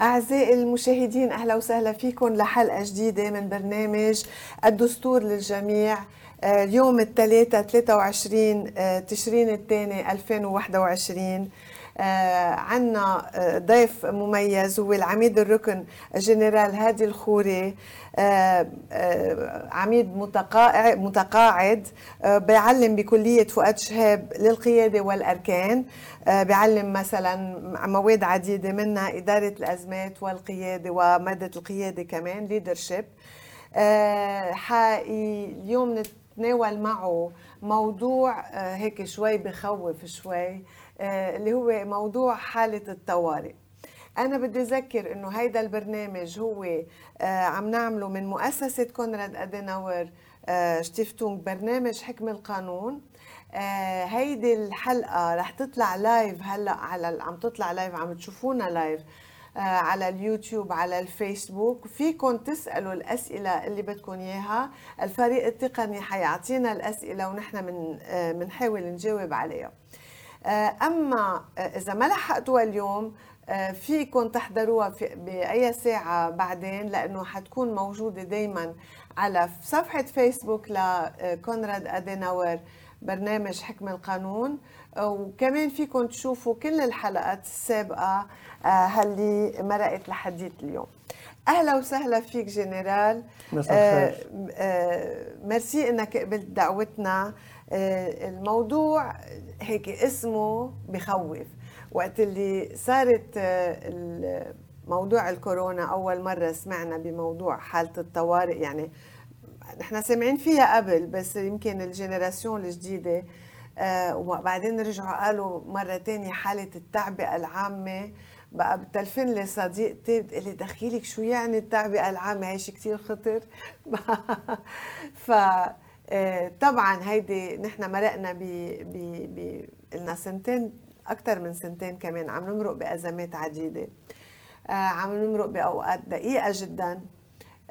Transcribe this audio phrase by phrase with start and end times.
[0.00, 4.22] أعزائي المشاهدين أهلا وسهلا فيكم لحلقة جديدة من برنامج
[4.64, 5.98] الدستور للجميع.
[6.44, 11.50] آه، اليوم الثلاثاء 23 آه، تشرين الثاني 2021
[11.98, 15.84] عندنا آه، ضيف مميز هو العميد الركن
[16.14, 17.74] الجنرال هادي الخوري
[19.72, 20.16] عميد
[20.96, 21.88] متقاعد
[22.24, 25.84] بيعلم بكلية فؤاد شهاب للقيادة والأركان
[26.26, 27.36] بيعلم مثلا
[27.86, 33.04] مواد عديدة منها إدارة الأزمات والقيادة ومادة القيادة كمان leadership
[35.08, 35.98] اليوم
[36.38, 40.60] نتناول معه موضوع آه، هيك شوي بخوف شوي آه،
[41.00, 43.54] اللي هو موضوع حالة الطوارئ.
[44.18, 46.64] أنا بدي أذكر إنه هيدا البرنامج هو
[47.20, 50.08] آه، عم نعمله من مؤسسة كونراد أديناور
[50.80, 53.00] شتيفتونغ برنامج حكم القانون.
[54.04, 59.00] هيدي الحلقة رح تطلع live هلا على عم تطلع live عم تشوفونا live
[59.56, 61.86] آه، على اليوتيوب على الفيسبوك.
[61.86, 64.70] فيكم تسألوا الأسئلة اللي بدكم إياها.
[65.02, 67.98] الفريق التقني حيعطينا الأسئلة ونحن من
[68.38, 69.72] بنحاول آه، نجاوب عليها.
[70.46, 73.14] آه، أما إذا ما لحقتوها اليوم
[73.80, 78.74] فيكم تحضروها في بأي ساعة بعدين لأنه حتكون موجودة دايما
[79.16, 82.58] على صفحة فيسبوك لكونراد أديناور
[83.02, 84.58] برنامج حكم القانون.
[84.98, 88.26] وكمان فيكم تشوفوا كل الحلقات السابقة
[89.02, 90.86] اللي مرقت لحديت اليوم.
[91.48, 93.22] أهلا وسهلا فيك جنرال.
[93.70, 94.14] آه
[94.52, 97.26] آه ميرسي إنك قبلت دعوتنا.
[97.26, 97.32] آه
[97.72, 99.12] الموضوع
[99.62, 101.46] هيك اسمه بخوف.
[101.92, 104.54] وقت اللي صارت آه
[104.88, 108.90] موضوع الكورونا أول مرة سمعنا بموضوع حالة الطوارئ يعني
[109.80, 113.24] نحن سامعين فيها قبل بس يمكن الجنراسيون الجديدة
[113.78, 118.12] آه وبعدين رجعوا قالوا مرة تانية حالة التعبئة العامة
[118.52, 123.40] بقى بتلفن لي صديقتي بتقلي دخيلك شو يعني التعبئة العامة؟ هي شيء كثير خطر.
[125.14, 125.76] ف آه،
[126.60, 128.38] طبعا هيدي نحن مرقنا ب
[128.82, 128.96] ب
[129.34, 130.72] ب لنا سنتين
[131.06, 133.88] أكثر من سنتين كمان عم نمرق بأزمات عديدة.
[134.68, 137.00] آه، عم نمرق بأوقات دقيقة جدا.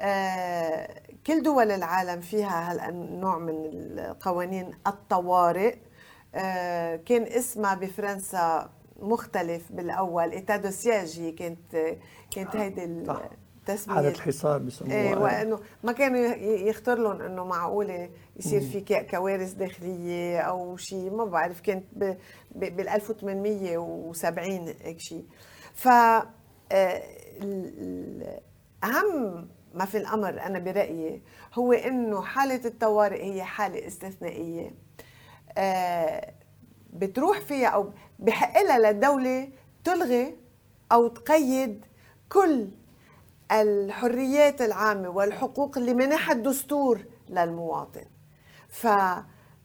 [0.00, 5.76] آه، كل دول العالم فيها هالنوع من القوانين الطوارئ.
[7.06, 10.30] كان اسمها بفرنسا مختلف بالأول.
[10.30, 11.96] إيتا سياج هي كانت
[12.30, 12.84] كانت هيدي
[13.68, 16.20] التسميه حاله الحصار بسموها إيه وإنه ما كانوا
[16.68, 21.84] يخطر لهم إنه معقولة يصير في كوارث داخلية أو شيء ما بعرف كانت
[22.54, 25.24] بال 1870 هيك شيء
[25.74, 25.88] ف
[26.72, 27.02] آه،
[28.84, 31.22] أهم ما في الأمر أنا برأيي
[31.54, 34.70] هو إنه حالة الطوارئ هي حالة استثنائية.
[35.58, 36.32] آه،
[36.92, 39.48] بتروح فيها أو بحق لها للدوله
[39.84, 40.36] تلغي
[40.92, 41.84] أو تقيد
[42.28, 42.68] كل
[43.52, 48.04] الحريات العامة والحقوق اللي منحها الدستور للمواطن.
[48.68, 48.86] ف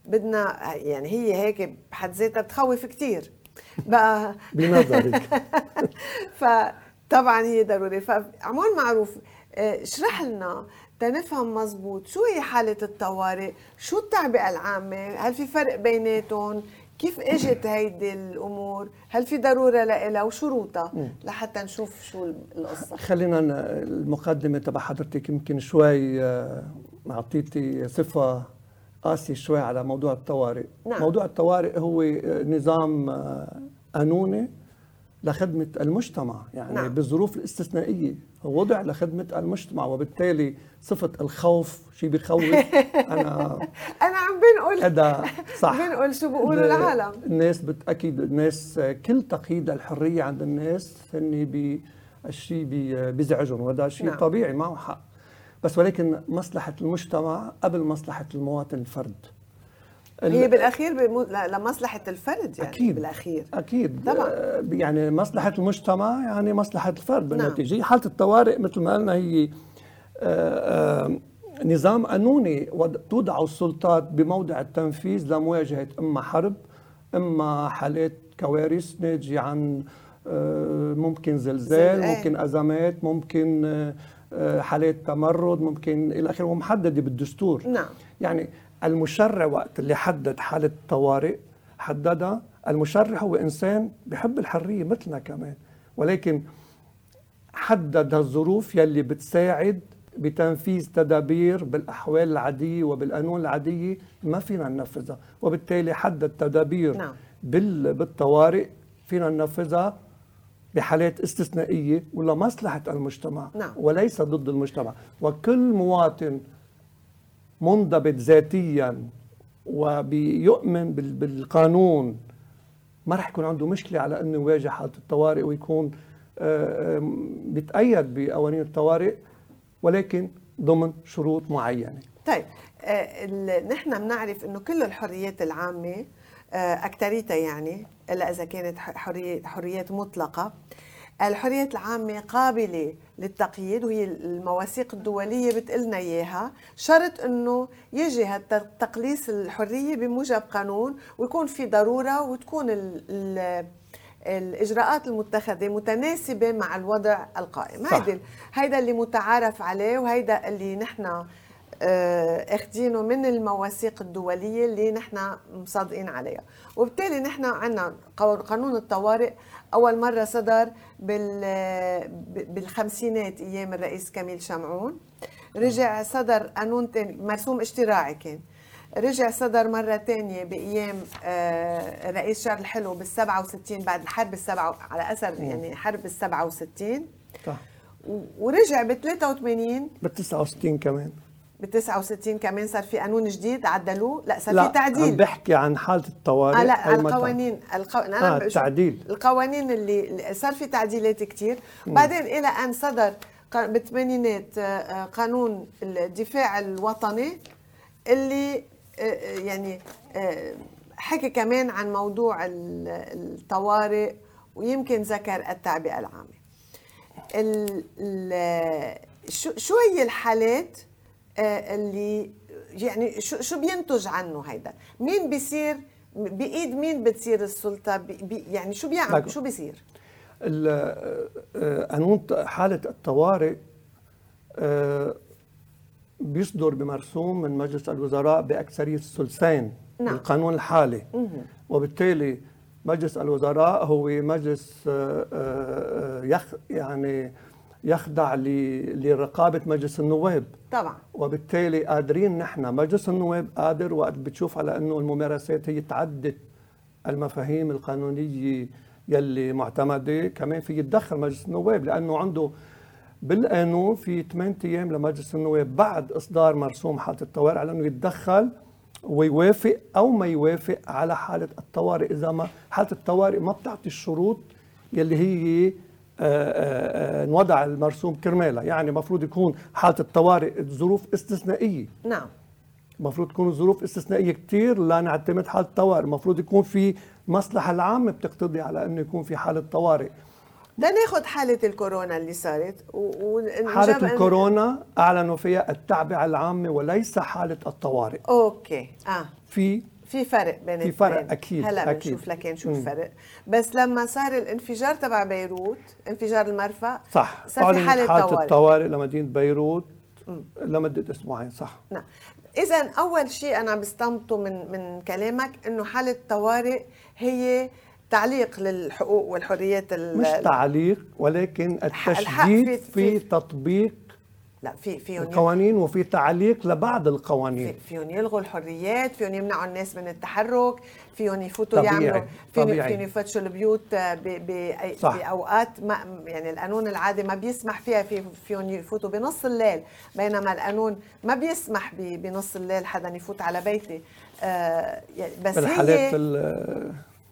[0.04, 3.32] بدنا يعني هي هيك بحد ذاتها بتخوف كثير
[3.78, 5.22] بقى بنظرك
[6.36, 8.00] فطبعا هي ضروري.
[8.00, 9.10] فعمول معروف
[9.54, 10.66] آه، اشرح لنا
[11.00, 16.62] تنفهم مزبوط شو هي حالة الطوارئ؟ شو التعبئة العامة؟ هل في فرق بيناتهم؟
[17.00, 20.92] كيف إجت هيدي الأمور؟ هل في ضرورة لها وشروطها
[21.24, 22.24] لحتى نشوف شو
[22.56, 23.38] القصة؟ خلينا
[23.82, 26.64] المقدمة تبع حضرتك يمكن شوي آه،
[27.10, 28.42] أعطيتي صفة
[29.02, 31.00] قاسية شوي على موضوع الطوارئ نعم.
[31.00, 33.62] موضوع الطوارئ هو آه، نظام آه،
[33.94, 34.50] قانوني
[35.24, 36.46] لخدمة المجتمع.
[36.54, 36.88] يعني نعم.
[36.88, 38.14] بالظروف الاستثنائية
[38.44, 42.44] وضع لخدمة المجتمع وبالتالي صفة الخوف شيء بخوف
[43.14, 43.58] أنا
[44.02, 45.24] أنا عم بنقول هذا
[45.58, 45.76] صح.
[45.88, 51.80] بنقول شو بيقولوا العالم الناس أكيد الناس كل تقييد الحرية عند الناس هن
[52.26, 52.64] الشيء
[53.10, 54.18] بيزعجهم وهذا شيء نعم.
[54.18, 55.00] طبيعي معه حق.
[55.62, 59.26] بس ولكن مصلحة المجتمع قبل مصلحة المواطن الفرد
[60.22, 61.26] هي بالأخير بمو...
[61.52, 63.44] لمصلحة الفرد يعني أكيد بالأخير.
[63.54, 64.00] أكيد.
[64.06, 64.26] طبعا.
[64.28, 67.74] آه، يعني مصلحة المجتمع يعني مصلحة الفرد بالنتيجة.
[67.74, 67.82] نعم.
[67.84, 69.48] حالة الطوارئ مثل ما قلنا هي
[70.18, 71.18] آه، آه،
[71.64, 72.70] نظام قانوني
[73.10, 76.54] توضع السلطات بموضع التنفيذ لمواجهة إما حرب
[77.14, 79.84] إما حالات كوارث ناتجه عن
[80.96, 83.92] ممكن زلزال ممكن أزمات ممكن
[84.58, 87.66] حالات تمرد ممكن إلى آخره ومحددة بالدستور.
[87.66, 87.86] نعم.
[88.20, 88.48] يعني
[88.84, 91.38] المشرع وقت اللي حدد حالة طوارئ
[91.78, 92.42] حددها.
[92.68, 95.54] المشرع هو إنسان بحب الحرية مثلنا كمان.
[95.96, 96.42] ولكن
[97.52, 99.80] حدد الظروف يلي بتساعد
[100.18, 105.18] بتنفيذ تدابير بالأحوال العادية وبالقانون العادية ما فينا ننفذها.
[105.42, 107.14] وبالتالي حدد تدابير نعم.
[107.42, 108.68] بالطوارئ
[109.06, 109.98] فينا ننفذها
[110.74, 113.50] بحالات استثنائية ولمصلحة المجتمع.
[113.54, 113.72] نعم.
[113.76, 114.94] وليس ضد المجتمع.
[115.20, 116.40] وكل مواطن
[117.60, 119.02] منضبط ذاتيا
[119.66, 122.16] وبيؤمن بال- بالقانون
[123.06, 125.90] ما رح يكون عنده مشكلة على أنه يواجه حالة الطوارئ ويكون
[126.38, 127.00] آه،
[127.44, 129.14] بيتأيد بقوانين الطوارئ
[129.82, 130.28] ولكن
[130.60, 132.00] ضمن شروط معينة.
[132.26, 132.44] طيب
[132.84, 136.04] آه، نحن بنعرف إنه كل الحريات العامة
[136.52, 140.52] آه، اكثريتها يعني إلا إذا كانت حريه حريات مطلقة.
[141.22, 149.96] الحريات العامة قابلة للتقييد وهي المواثيق الدولية بتقلنا إياها شرط أنه يجي هذا تقليص الحرية
[149.96, 153.66] بموجب قانون ويكون في ضرورة وتكون ال ال
[154.26, 157.86] الإجراءات المتخذة متناسبة مع الوضع القائم.
[157.86, 158.20] هيدا
[158.54, 161.24] هيدا اللي متعارف عليه وهيدا اللي نحن
[161.82, 165.18] آه، اخذينه من المواثيق الدولية اللي نحن
[165.52, 166.40] مصادقين عليها.
[166.76, 169.32] وبالتالي نحن عندنا قانون الطوارئ.
[169.74, 171.40] أول مرة صدر بال
[172.48, 174.98] بالخمسينات أيام الرئيس كميل شمعون.
[175.56, 178.40] رجع صدر قانون تاني مرسوم اشتراعي كان.
[178.96, 185.12] رجع صدر مرة تانية بأيام آه، الرئيس شارل حلو بال 67 بعد الحرب السبعة على
[185.12, 187.06] أثر يعني حرب ال 67
[187.46, 187.56] صح.
[188.08, 191.12] و- ورجع ب 83 بال 69 كمان.
[191.60, 195.16] ب 69 كمان صار في قانون جديد عدلوه؟ لا صار لا في عم تعديل.
[195.16, 197.98] بحكي عن حالة الطوارئ آه لا؟ القوانين القو...
[197.98, 199.04] أنا آه، التعديل.
[199.10, 201.58] القوانين اللي صار في تعديلات كتير.
[201.86, 203.14] بعدين إلى أن صدر
[203.54, 207.38] بالثمانينات آه، آه، قانون الدفاع الوطني
[208.08, 208.64] اللي
[208.98, 209.80] آه، يعني
[210.96, 214.14] حكي كمان عن موضوع ال- الطوارئ
[214.54, 216.40] ويمكن ذكر التعبئة العامة.
[217.34, 218.98] ال ال
[219.56, 220.78] شو هي الحالات
[221.38, 222.30] اللي
[222.72, 225.76] يعني شو شو بينتج عنه هيدا؟ مين بيصير
[226.16, 229.82] بإيد مين بتصير السلطة؟ بي يعني شو بيعمل؟ شو بيصير؟
[230.42, 233.56] ال- آه، قانون حالة الطوارئ
[234.58, 235.14] آه،
[236.20, 240.14] بيصدر بمرسوم من مجلس الوزراء بأكثرية الثلثين نعم.
[240.14, 241.02] القانون الحالي.
[241.68, 242.40] وبالتالي
[242.84, 247.32] مجلس الوزراء هو مجلس آه، آه، يخ يعني
[247.84, 250.44] يخضع لرقابة مجلس النواب.
[250.72, 250.96] طبعا.
[251.14, 256.36] وبالتالي قادرين نحن مجلس النواب قادر وقت بتشوف على إنه الممارسات هي تعدت
[257.06, 258.68] المفاهيم القانونية
[259.08, 262.50] يلي معتمدة كمان في يتدخل مجلس النواب لأنه عنده
[263.22, 268.50] بالقانون في 8 أيام لمجلس النواب بعد إصدار مرسوم حالة الطوارئ على إنه يتدخل
[269.02, 274.38] ويوافق أو ما يوافق على حالة الطوارئ إذا ما حالة الطوارئ ما بتعطي الشروط
[274.92, 275.72] يلي هي
[276.20, 281.86] انوضع المرسوم كرمالها يعني المفروض يكون حالة الطوارئ ظروف استثنائية.
[282.04, 282.26] نعم.
[283.00, 286.94] المفروض تكون ظروف استثنائية كتير لا نعتمد حالة طوارئ المفروض يكون في
[287.28, 290.08] مصلحة العامة بتقتضي على أنه يكون في حالة طوارئ.
[290.78, 293.40] بدنا ناخذ حالة الكورونا اللي صارت و...
[293.66, 298.20] حالة الكورونا أعلنوا فيها التعبئة العامة وليس حالة الطوارئ.
[298.28, 298.90] أوكي.
[299.08, 299.24] آه.
[299.46, 301.30] في في فرق بين في فرق الاثنين.
[301.30, 302.12] أكيد، هلا أكيد.
[302.12, 302.70] بنشوف لكن شو.
[302.70, 303.10] الفرق
[303.46, 305.78] بس لما صار الانفجار تبع بيروت
[306.08, 309.84] انفجار المرفأ صح صار في حالة حالة طوارئ الطوارئ لمدينة بيروت
[310.62, 312.02] لمدة أسبوعين صح نعم
[312.58, 316.82] إذا أول شيء أنا بستنبطه من من كلامك إنه حالة طوارئ
[317.16, 317.70] هي
[318.10, 323.94] تعليق للحقوق والحريات ال- مش تعليق ولكن التشديد في- في في- تطبيق
[324.62, 330.08] لا في فيهم القوانين وفي تعليق لبعض القوانين فيهم يلغوا الحريات فيهم يمنعوا الناس من
[330.08, 330.74] التحرك
[331.16, 332.24] فيهم يفوتوا طبيعي، يعملوا
[332.54, 332.66] فيهم.
[332.88, 335.16] فيهم يفتشوا البيوت آه، ب- ب- صح.
[335.16, 339.82] بأوقات ما يعني القانون العادي ما بيسمح فيها في فيهم يفوتوا بنص الليل
[340.16, 344.00] بينما القانون ما بيسمح بنص الليل حدا يفوت على بيتي
[344.42, 346.10] آه، يعني بس هي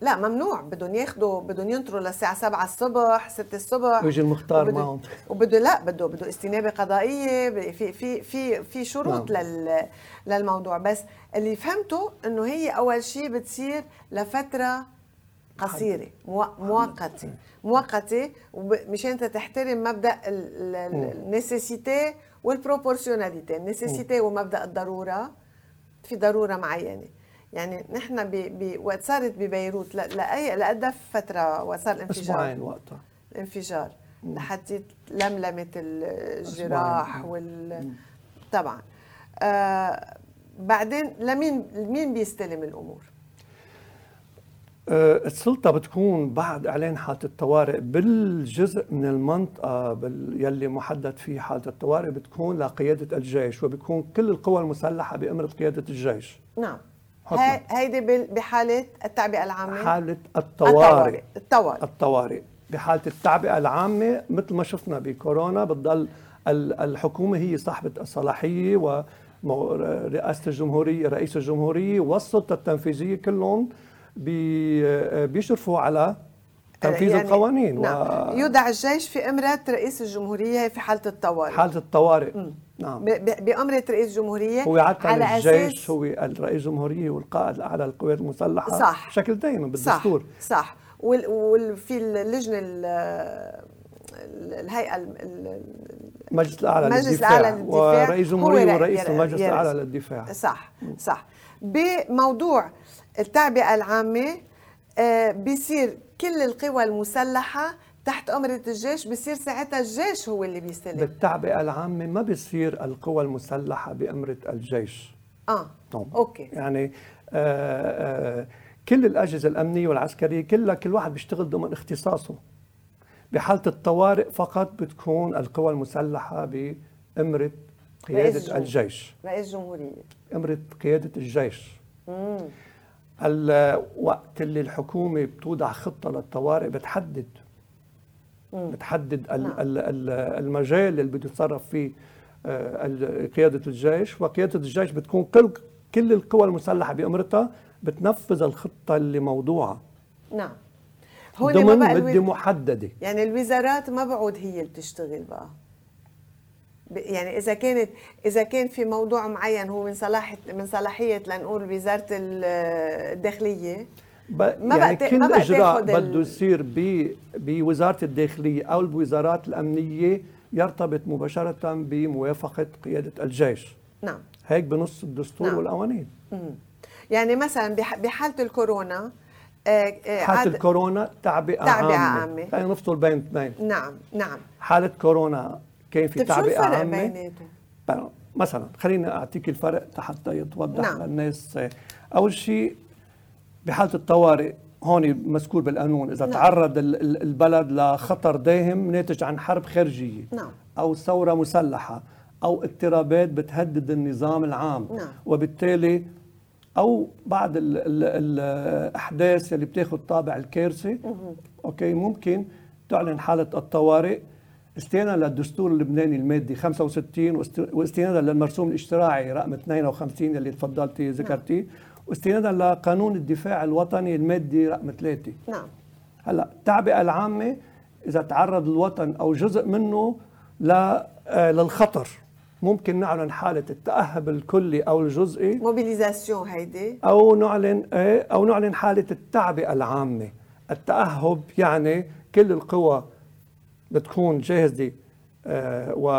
[0.00, 0.60] لا ممنوع.
[0.60, 4.04] بدهم ياخذوا بدهم ينطروا للساعة 7 الصبح 6 الصبح.
[4.04, 5.00] ويجي المختار معهم.
[5.28, 9.42] وبده لا بده بده استنابه قضائيه ب- في في في في شروط نعم.
[9.46, 9.86] لل
[10.26, 10.78] للموضوع.
[10.78, 10.98] بس
[11.36, 14.86] اللي فهمته إنه هي أول شيء بتصير لفترة
[15.58, 17.30] قصيرة مو- مؤقتة.
[17.64, 25.30] مؤقتة وب- مشان تحترم مبدأ النسيسيتي وال proportionality ال necessity ومبدأ الضرورة
[26.04, 27.06] في ضرورة معينة.
[27.52, 28.30] يعني نحن ب...
[28.30, 28.76] ب...
[28.84, 29.98] وقت صارت ببيروت ل...
[29.98, 32.22] لاي لقد فترة وصار الانفجار.
[32.36, 32.98] أسبوعين وقتها.
[33.32, 33.90] الانفجار.
[34.24, 37.44] لحتى لملمت الجراح أسبوعين.
[37.44, 37.92] وال
[38.52, 38.78] طبعا.
[39.42, 40.16] آه
[40.58, 43.02] بعدين لمين مين بيستلم الأمور؟
[44.88, 51.62] آه، السلطة بتكون بعد إعلان حالة الطوارئ بالجزء من المنطقة بال- يلي محدد فيه حالة
[51.66, 56.40] الطوارئ بتكون لقيادة الجيش وبيكون كل القوى المسلحة بأمرة قيادة الجيش.
[56.58, 56.78] نعم.
[57.70, 59.84] هيدي بحالة التعبئة العامة.
[59.84, 61.22] حالة الطوارئ.
[61.36, 61.82] الطوارئ.
[61.82, 62.42] الطوارئ.
[62.70, 66.08] بحالة التعبئة العامة مثل ما شفنا بكورونا بتضل
[66.48, 69.02] الحكومة هي صاحبة الصلاحية و
[70.12, 73.68] رئاسة الجمهورية رئيس الجمهورية والسلطة التنفيذية كلهم
[75.26, 76.16] بيشرفوا على
[76.80, 78.28] تنفيذ يعني القوانين نعم.
[78.28, 78.38] و...
[78.38, 81.52] يودع الجيش في إمرة رئيس الجمهورية في حالة الطوارئ.
[81.56, 82.38] حالة الطوارئ.
[82.38, 82.54] م.
[82.78, 83.04] نعم.
[83.40, 85.90] بامره رئيس الجمهوريه هو على الجيش أساس...
[85.90, 89.08] هو الرئيس الجمهوريه والقائد الاعلى للقوات المسلحة صح.
[89.08, 90.24] بشكل دائما بالدستور.
[90.40, 90.46] صح.
[90.48, 92.58] صح وفي اللجنة
[94.60, 94.96] الهيئة
[96.32, 98.04] المجلس الأعلى المجلس الأعلى للدفاع.
[98.04, 100.32] ورئيس الجمهوريه ورئيس المجلس الأعلى للدفاع.
[100.32, 101.26] صح صح.
[101.62, 102.70] بموضوع
[103.18, 104.36] التعبئة العامة
[104.98, 107.74] آه، بيصير كل القوى المسلحة
[108.08, 113.92] تحت أمرة الجيش بصير ساعتها الجيش هو اللي بيستلم بالتعبئة العامة ما بيصير القوى المسلحة
[113.92, 115.14] بأمرة الجيش
[115.48, 116.10] آه طبعا.
[116.14, 116.92] أوكي يعني آآ
[117.32, 118.48] آه، آآ
[118.88, 122.34] كل الأجهزة الأمنية والعسكرية كلها كل واحد بيشتغل ضمن اختصاصه
[123.32, 127.50] بحالة الطوارئ فقط بتكون القوى المسلحة بأمرة
[128.08, 129.92] قيادة الجيش رئيس جمهورية
[130.34, 131.70] أمرة قيادة الجيش
[132.08, 132.38] مم.
[133.22, 137.26] الوقت اللي الحكومة بتوضع خطة للطوارئ بتحدد.
[138.52, 139.54] بتحدد نعم.
[139.58, 141.90] المجال اللي بده يتصرف فيه
[142.46, 144.20] آه، قيادة الجيش.
[144.20, 145.50] وقيادة الجيش بتكون كل
[145.94, 147.50] كل القوى المسلحة بأمرتها
[147.82, 149.80] بتنفذ الخطة اللي موضوعة.
[150.36, 150.52] نعم.
[151.36, 152.88] هون ضمن مدة محددة.
[153.00, 155.48] يعني الوزارات ما بعود هي اللي بتشتغل بقى.
[156.90, 157.90] يعني إذا كانت
[158.26, 163.86] إذا كان في موضوع معين هو من صلاح من صلاحية لنقول وزارة الداخلية
[164.30, 166.66] ما يعني بقى كل ما بقى إجراء بده يصير
[167.34, 173.76] بوزارة الداخلية أو بوزارات الأمنية يرتبط مباشرة بموافقة قيادة الجيش.
[174.02, 174.18] نعم.
[174.46, 175.56] هيك بنص الدستور نعم.
[175.56, 176.06] والقوانين.
[177.10, 179.12] يعني مثلا بحالة الكورونا
[179.66, 182.48] آه، آه، حالة الكورونا تعبئة, تعبئة عامة.
[182.52, 183.68] خلينا نفصل بين اثنين.
[183.68, 184.38] نعم نعم.
[184.60, 190.80] حالة كورونا كان في تعبئة عامة؟ شو الفرق بيناتهم؟ مثلا خليني أعطيك الفرق حتى يتوضح
[190.80, 191.02] نعم.
[191.02, 191.58] للناس.
[192.14, 192.76] أول شيء
[193.68, 194.52] بحالة الطوارئ
[194.84, 196.34] هون مذكور بالقانون إذا نعم.
[196.34, 200.50] تعرض البلد لخطر داهم ناتج عن حرب خارجية نعم.
[200.78, 202.02] أو ثورة مسلحة
[202.44, 205.08] أو اضطرابات بتهدد النظام العام نعم.
[205.26, 206.04] وبالتالي
[206.78, 210.98] أو بعض ال ال الأحداث اللي بتاخذ طابع الكارثة
[211.64, 212.44] أوكي ممكن
[212.88, 214.20] تعلن حالة الطوارئ
[214.78, 217.36] استنادا للدستور اللبناني المادي 65
[217.72, 221.66] واستنادا للمرسوم الاشتراعي رقم 52 اللي تفضلتي ذكرتيه
[222.08, 225.66] واستنادا لقانون الدفاع الوطني المادي رقم 3 نعم.
[226.24, 227.56] هلا التعبئة العامة
[228.06, 230.16] إذا تعرض الوطن أو جزء منه
[231.28, 232.08] آه، للخطر
[232.62, 235.54] ممكن نعلن حالة التأهب الكلي أو الجزئي.
[235.54, 236.98] موبيليزاسيون هيدي.
[237.04, 240.28] أو نعلن إيه، أو نعلن حالة التعبئة العامة.
[240.70, 243.04] التأهب يعني كل القوى
[243.90, 244.92] بتكون جاهزة
[245.46, 246.10] آه، و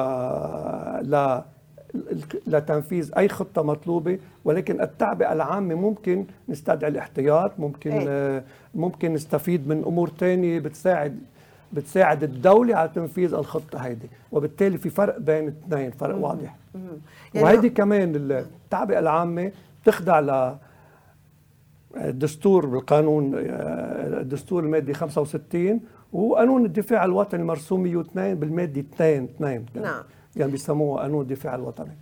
[2.47, 8.43] لتنفيذ أي خطة مطلوبة ولكن التعبئه العامه ممكن نستدعي الاحتياط ممكن أي.
[8.75, 11.19] ممكن نستفيد من أمور ثانية بتساعد
[11.73, 16.23] بتساعد الدولة على تنفيذ الخطة هيدي وبالتالي في فرق بين الاثنين فرق مم.
[16.23, 16.81] واضح مم.
[17.33, 19.51] يعني وهيدي كمان التعبئة العامة
[19.83, 20.55] بتخضع ل
[21.97, 25.79] الدستور بالقانون آه، الدستور المادي 65
[26.13, 30.03] وقانون الدفاع الوطني مرسوم 102 بالماده 2 2 نعم
[30.35, 31.97] يعني بيسموه قانون الدفاع الوطني.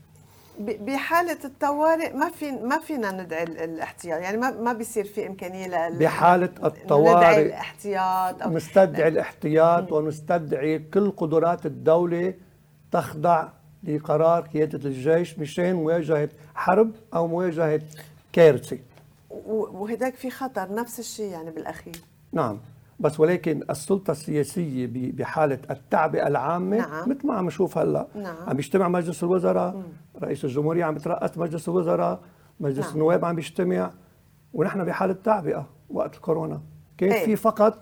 [0.60, 6.00] بحالة الطوارئ ما في ما فينا ندعي الاحتياط يعني ما ما بيصير في إمكانية لل
[6.00, 12.34] بحالة الطوارئ ندعي الاحتياط أو نستدعي الاحتياط ونستدعي كل قدرات الدولة
[12.92, 13.48] تخضع
[13.84, 17.82] لقرار قيادة الجيش مشان مواجهة حرب أو مواجهة
[18.34, 18.80] كارثة.
[19.48, 21.96] وهداك في خطر نفس الشيء يعني بالأخير.
[22.32, 22.60] نعم.
[23.00, 27.10] بس ولكن السلطة السياسية بحالة التعبئه العامة نعم.
[27.10, 28.36] مثل ما عم نشوف هلأ نعم.
[28.48, 29.84] عم يجتمع مجلس الوزراء.
[30.22, 32.20] رئيس الجمهورية عم يترأس مجلس الوزراء
[32.60, 32.94] مجلس نعم.
[32.94, 33.92] النواب عم يجتمع
[34.54, 36.62] ونحن بحالة تعبئة وقت الكورونا
[36.98, 37.78] كان إيه؟ في فقط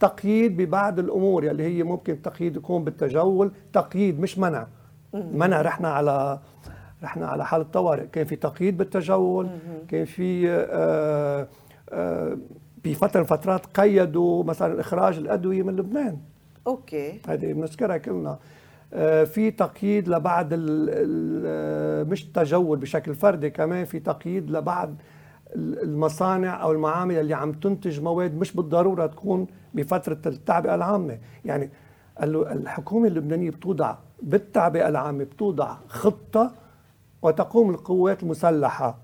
[0.00, 4.66] تقييد ببعض الأمور يلي هي ممكن تقييد يكون بالتجول تقييد مش منع
[5.14, 5.38] مم.
[5.38, 6.38] منع رحنا على
[7.02, 9.86] رحنا على حالة طوارئ كان في تقييد بالتجول مم.
[9.88, 11.48] كان في آه
[11.90, 12.38] آه
[12.84, 16.18] بفترة فترات قيدوا مثلا إخراج الأدوية من لبنان.
[16.66, 17.20] أوكي.
[17.28, 18.38] هذه بنذكرها كلنا
[18.92, 24.94] آه، في تقييد لبعض آه، مش تجول بشكل فردي كمان في تقييد لبعض
[25.56, 31.18] المصانع أو المعامل اللي عم تنتج مواد مش بالضرورة تكون بفترة التعبئة العامة.
[31.44, 31.70] يعني
[32.22, 36.52] الحكومة اللبنانية بتوضع بالتعبئة العامة بتوضع خطة
[37.22, 38.98] وتقوم القوات المسلحة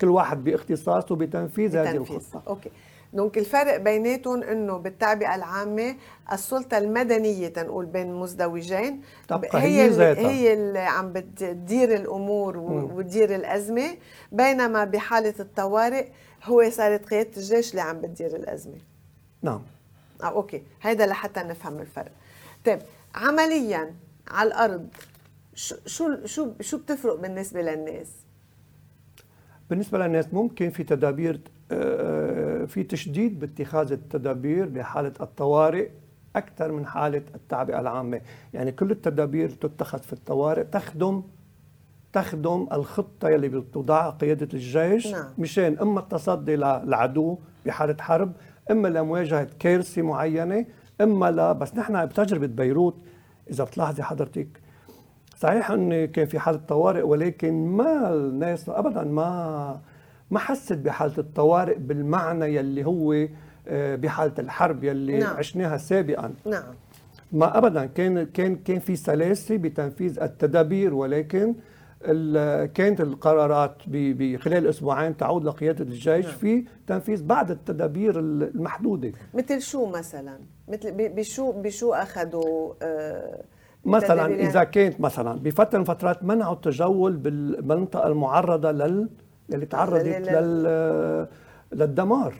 [0.00, 1.76] كل واحد باختصاصه بتنفيذ, بتنفيذ.
[1.76, 2.42] هذه الخطة.
[2.48, 2.70] okay.
[3.12, 5.96] دونك الفرق بيناتهم إنه بالتعبئة العامة
[6.32, 9.02] السلطة المدنية تنقول بين مزدوجين.
[9.32, 10.28] هي هي اللي ذاتها.
[10.28, 12.56] هي اللي عم بتدير الأمور.
[12.56, 13.96] وتدير الأزمة.
[14.32, 16.08] بينما بحالة الطوارئ
[16.44, 18.78] هو صارت قيادة الجيش اللي عم بتدير الأزمة.
[19.42, 19.62] نعم.
[20.22, 20.62] آه أوكي.
[20.82, 22.12] هيدا لحتى نفهم الفرق.
[22.66, 22.78] طيب
[23.14, 23.94] عمليا
[24.28, 24.88] على الأرض
[25.54, 26.16] شو شو
[26.60, 28.08] شو بتفرق بالنسبة للناس؟
[29.70, 31.40] بالنسبة للناس ممكن في تدابير
[31.72, 35.88] آه، في تشديد باتخاذ التدابير بحالة الطوارئ
[36.36, 38.20] أكثر من حالة التعبئة العامة
[38.54, 41.22] يعني كل التدابير تتخذ في الطوارئ تخدم
[42.12, 45.24] تخدم الخطة يلي بتوضعها قيادة الجيش نعم.
[45.38, 48.32] مشان إما التصدي للعدو بحالة حرب
[48.70, 50.66] إما لمواجهة كارثة معينة
[51.00, 52.96] إما لا بس نحن بتجربة بيروت
[53.50, 54.63] إذا بتلاحظي حضرتك
[55.36, 59.80] صحيح أن كان في حالة طوارئ ولكن ما الناس ابدا ما
[60.30, 63.26] ما حست بحالة الطوارئ بالمعنى يلي هو
[63.68, 65.36] آه، بحالة الحرب يلي نعم.
[65.36, 66.74] عشناها سابقا نعم
[67.32, 71.54] ما ابدا كان كان كان في سلاسة بتنفيذ التدابير ولكن
[72.74, 76.34] كانت القرارات بخلال أسبوعين تعود لقيادة الجيش نعم.
[76.34, 80.38] في تنفيذ بعض التدابير المحدودة مثل شو مثلا
[80.68, 83.44] مثل بشو بشو أخذوا آه
[83.86, 89.08] مثلا؟ إذا كانت مثلا بفترة من فترات منعوا التجول بالمنطقة المعرضة لل
[89.54, 90.26] اللي تعرضت لل-
[90.62, 91.26] لل
[91.72, 92.34] للدمار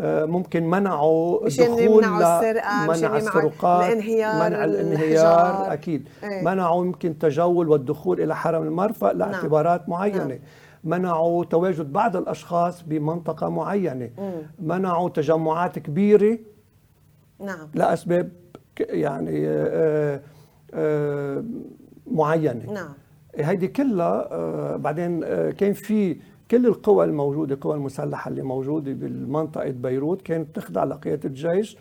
[0.00, 5.72] آه، ممكن منعوا الدخول السرقة، مشان منع السرقات الانهيار، منع الانهيار الحجار.
[5.72, 6.44] أكيد إيه.
[6.44, 10.38] منعوا يمكن التجول والدخول إلى حرم المرفأ لاعتبارات معينة نعم.
[10.84, 14.10] منعوا تواجد بعض الأشخاص بمنطقة معينة
[14.58, 16.38] منعوا تجمعات كبيرة
[17.40, 18.28] نعم لأسباب
[18.80, 19.68] يعني آه،
[20.14, 20.20] آه،
[22.06, 22.72] معينة.
[22.72, 22.92] نعم.
[23.36, 26.16] هيدي كلها آه، بعدين آه، كان في
[26.50, 31.76] كل القوى الموجودة القوى المسلحة اللي موجودة بالمنطقة بيروت كانت تخضع لقياده الجيش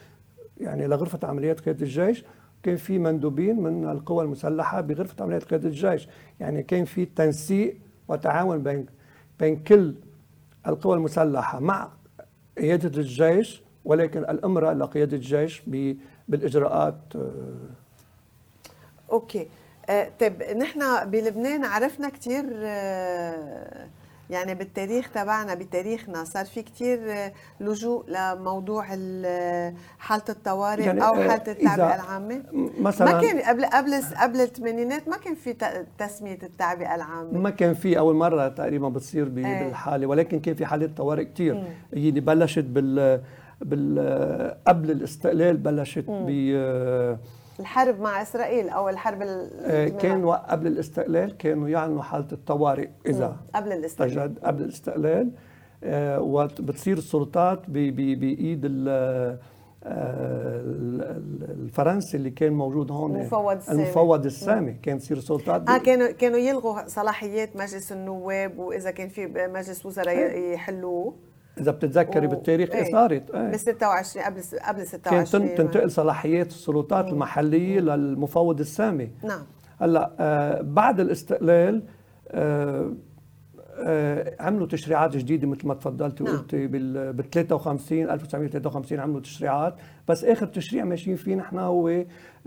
[0.58, 2.25] يعني لغرفة عمليات قيادة الجيش.
[2.63, 6.08] كان في مندوبين من القوى المسلحة بغرفة عمليات قيادة الجيش.
[6.39, 7.77] يعني كان في تنسيق
[8.08, 8.86] وتعاون بين
[9.39, 9.95] بين كل
[10.67, 11.91] القوى المسلحة مع
[12.58, 15.63] قيادة الجيش ولكن الامره لقياده الجيش
[16.28, 17.69] بالإجراءات آه،
[19.12, 19.48] أوكي.
[19.89, 23.88] آه طيب نحن بلبنان عرفنا كثير آه
[24.30, 26.24] يعني بالتاريخ تبعنا بتاريخنا.
[26.24, 32.43] صار في كثير آه لجوء لموضوع ال- حالة الطوارئ يعني، أو حالة التعبئه العامة.
[32.80, 35.56] مثلا ما كان قبل قبل قبل الثمانينات ما كان في
[35.98, 37.38] تسمية التعبئه العامة.
[37.39, 39.63] ما كان في أول مرة تقريبا بتصير إيه.
[39.63, 41.56] بالحالة ولكن كان في حالات طوارئ كثير
[41.93, 43.22] هي اللي بلشت بال
[43.62, 46.30] بال قبل الاستقلال بلشت ب
[47.60, 53.38] الحرب مع إسرائيل أو الحرب ال- آه، كان قبل الاستقلال كانوا يعلنوا حالة الطوارئ إذا
[53.56, 54.12] قبل الاستقلال.
[54.13, 55.32] تجد قبل الاستقلال
[55.84, 58.88] آه، وبتصير السلطات بإيد ال-
[59.84, 63.84] آه، ال- ال- الفرنسي اللي كان موجود هون المفوض السامي.
[63.84, 64.74] المفوض السامي.
[64.74, 70.15] كان تصير السلطات آه كانوا كانوا يلغوا صلاحيات مجلس النواب وإذا كان في مجلس وزراء
[70.17, 71.13] ي- يحلوه.
[71.60, 72.84] إذا بتتذكري و- بالتاريخ إيه.
[72.86, 72.91] إيه.
[72.91, 73.41] صارت إيه.
[73.52, 79.12] بال 26 قبل قبل كانت 26 تن- تنتقل صلاحيات السلطات المحلية للمفوض السامي.
[79.24, 79.41] نعم.
[79.82, 81.84] هلأ آه بعد الاستقلال
[82.32, 82.91] آه
[83.80, 86.34] آه عملوا تشريعات جديدة مثل ما تفضلتي نعم.
[86.36, 89.76] وقلتي بال بال 53 1953 عملوا تشريعات.
[90.08, 91.89] بس آخر تشريع ماشيين فيه نحن هو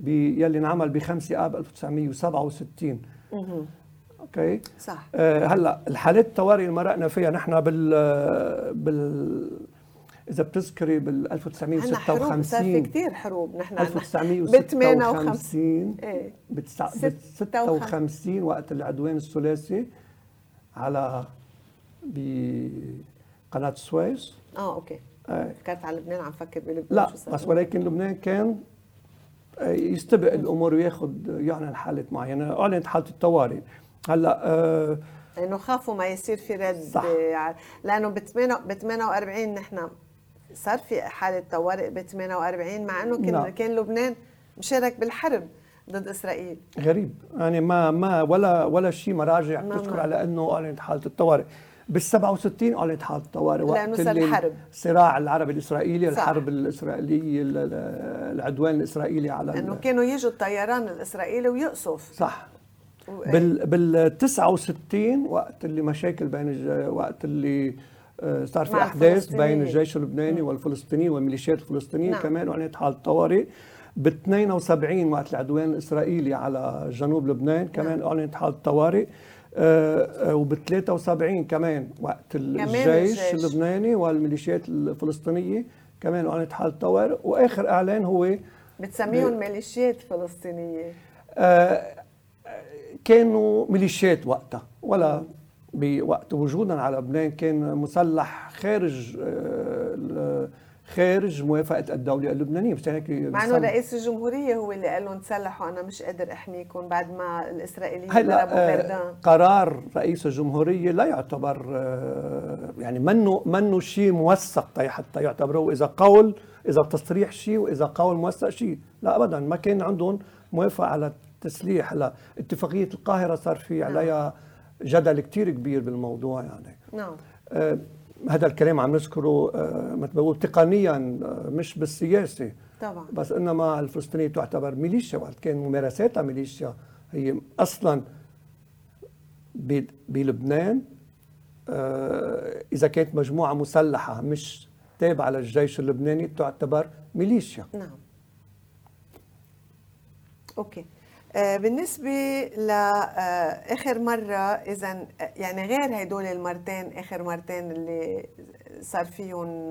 [0.07, 3.03] يلي انعمل ب 5 اب 1967
[4.21, 5.07] okay؟ صح.
[5.15, 7.91] آه، هلأ الحالات الطوارئ اللي مرقنا فيها نحن بال
[8.75, 9.51] بال
[10.31, 13.57] إذا بتذكري بال عندنا حروب صار في 1956 كثير حروب.
[13.57, 19.87] نحن ب 1956 إيه بال ست- 56 وقت العدوان الثلاثي
[20.77, 21.25] على
[22.03, 24.99] بقناه السويس آه أوكي.
[25.29, 26.85] آه، فكرت على لبنان عم فكر بلبنان.
[26.91, 27.11] لا.
[27.33, 28.57] بس ولكن لبنان كان
[29.59, 32.61] آه، يستبق الأمور وياخذ يعلن حالات معينة.
[32.61, 33.61] أعلنت حالة الطوارئ.
[34.09, 34.99] هلا آه
[35.39, 37.05] انه خافوا ما يصير في رد صح.
[37.85, 39.89] لأنه ب 48 نحن
[40.55, 43.49] صار في حالة طوارئ ب 48 مع إنه كان نعم.
[43.49, 44.15] كان لبنان
[44.59, 45.49] مشارك بالحرب
[45.91, 50.03] ضد إسرائيل غريب يعني ما ما ولا ولا شيء مراجع ما- تذكر ما.
[50.03, 51.45] على إنه اعلنت حالة الطوارئ
[51.89, 54.53] بال 67 اعلنت حالة الطوارئ لأنه صار الحرب.
[54.71, 56.19] الصراع العربي الإسرائيلي صح.
[56.23, 57.75] الحرب الإسرائيلية ال- ال-
[58.35, 62.47] العدوان الإسرائيلي على انه كانوا يجوا الطيران الإسرائيلي ويقصف صح
[63.27, 66.69] بال بال 69 وقت اللي مشاكل بين.
[66.89, 67.75] وقت اللي
[68.23, 69.35] آه، صار في أحداث.
[69.35, 72.23] بين الجيش اللبناني والفلسطيني والميليشيات الفلسطينيه نعم.
[72.23, 73.47] كمان اعلنت حاله طوارئ
[73.97, 78.09] ب 72 وقت العدوان الإسرائيلي على جنوب لبنان كمان نعم.
[78.09, 79.07] اعلنت حاله طوارئ
[80.33, 83.35] وب 73 كمان وقت الجيش الجيش.
[83.35, 85.65] اللبناني والميليشيات الفلسطينية
[86.01, 88.37] كمان اعلنت حاله طوارئ وآخر إعلان هو
[88.81, 90.93] بتسميهم ميليشيات فلسطينية
[91.35, 92.00] آه
[93.05, 95.23] كانوا ميليشيات وقتها ولا
[95.75, 100.49] بوقت وجودنا على لبنان كان مسلح خارج آه
[100.95, 102.75] خارج موافقة الدولة اللبنانية.
[102.75, 106.89] مش هيك مع إنه رئيس الجمهورية هو اللي قال لهم تسلحوا أنا مش قادر احميكم
[106.89, 114.13] بعد ما الإسرائيليين ضربوا بردان قرار رئيس الجمهورية لا يعتبر آه، يعني منه منه شيء
[114.13, 116.35] موثق حتى يعتبروه إذا قول
[116.69, 120.19] إذا تصريح شيء وإذا قول موثق شيء لا ابدا ما كان عندهم
[120.53, 121.13] موافقة على
[121.45, 121.93] التسليح.
[121.93, 123.97] هلا اتفاقية القاهرة صار في نعم.
[123.97, 124.35] عليها
[124.83, 126.79] جدل كثير كبير بالموضوع يعني.
[126.93, 127.17] نعم.
[127.53, 127.79] آه
[128.29, 132.53] هذا الكلام عم نذكره آه، مثل ما بقول تقنيا آه، مش بالسياسة.
[132.81, 133.07] طبعا.
[133.13, 136.75] بس إنما الفلسطينية تعتبر ميليشيا وقت كان ممارساتها ميليشيا
[137.13, 138.03] هي أصلا
[140.09, 140.83] بلبنان
[141.69, 147.67] آه، إذا كانت مجموعة مسلحة مش تابعة للجيش اللبناني تعتبر ميليشيا.
[147.75, 147.99] نعم.
[150.59, 150.85] أوكي.
[151.35, 158.27] بالنسبة لآخر آه، مرة إذا يعني غير هدول المرتين آخر مرتين اللي
[158.81, 159.69] صار فيهم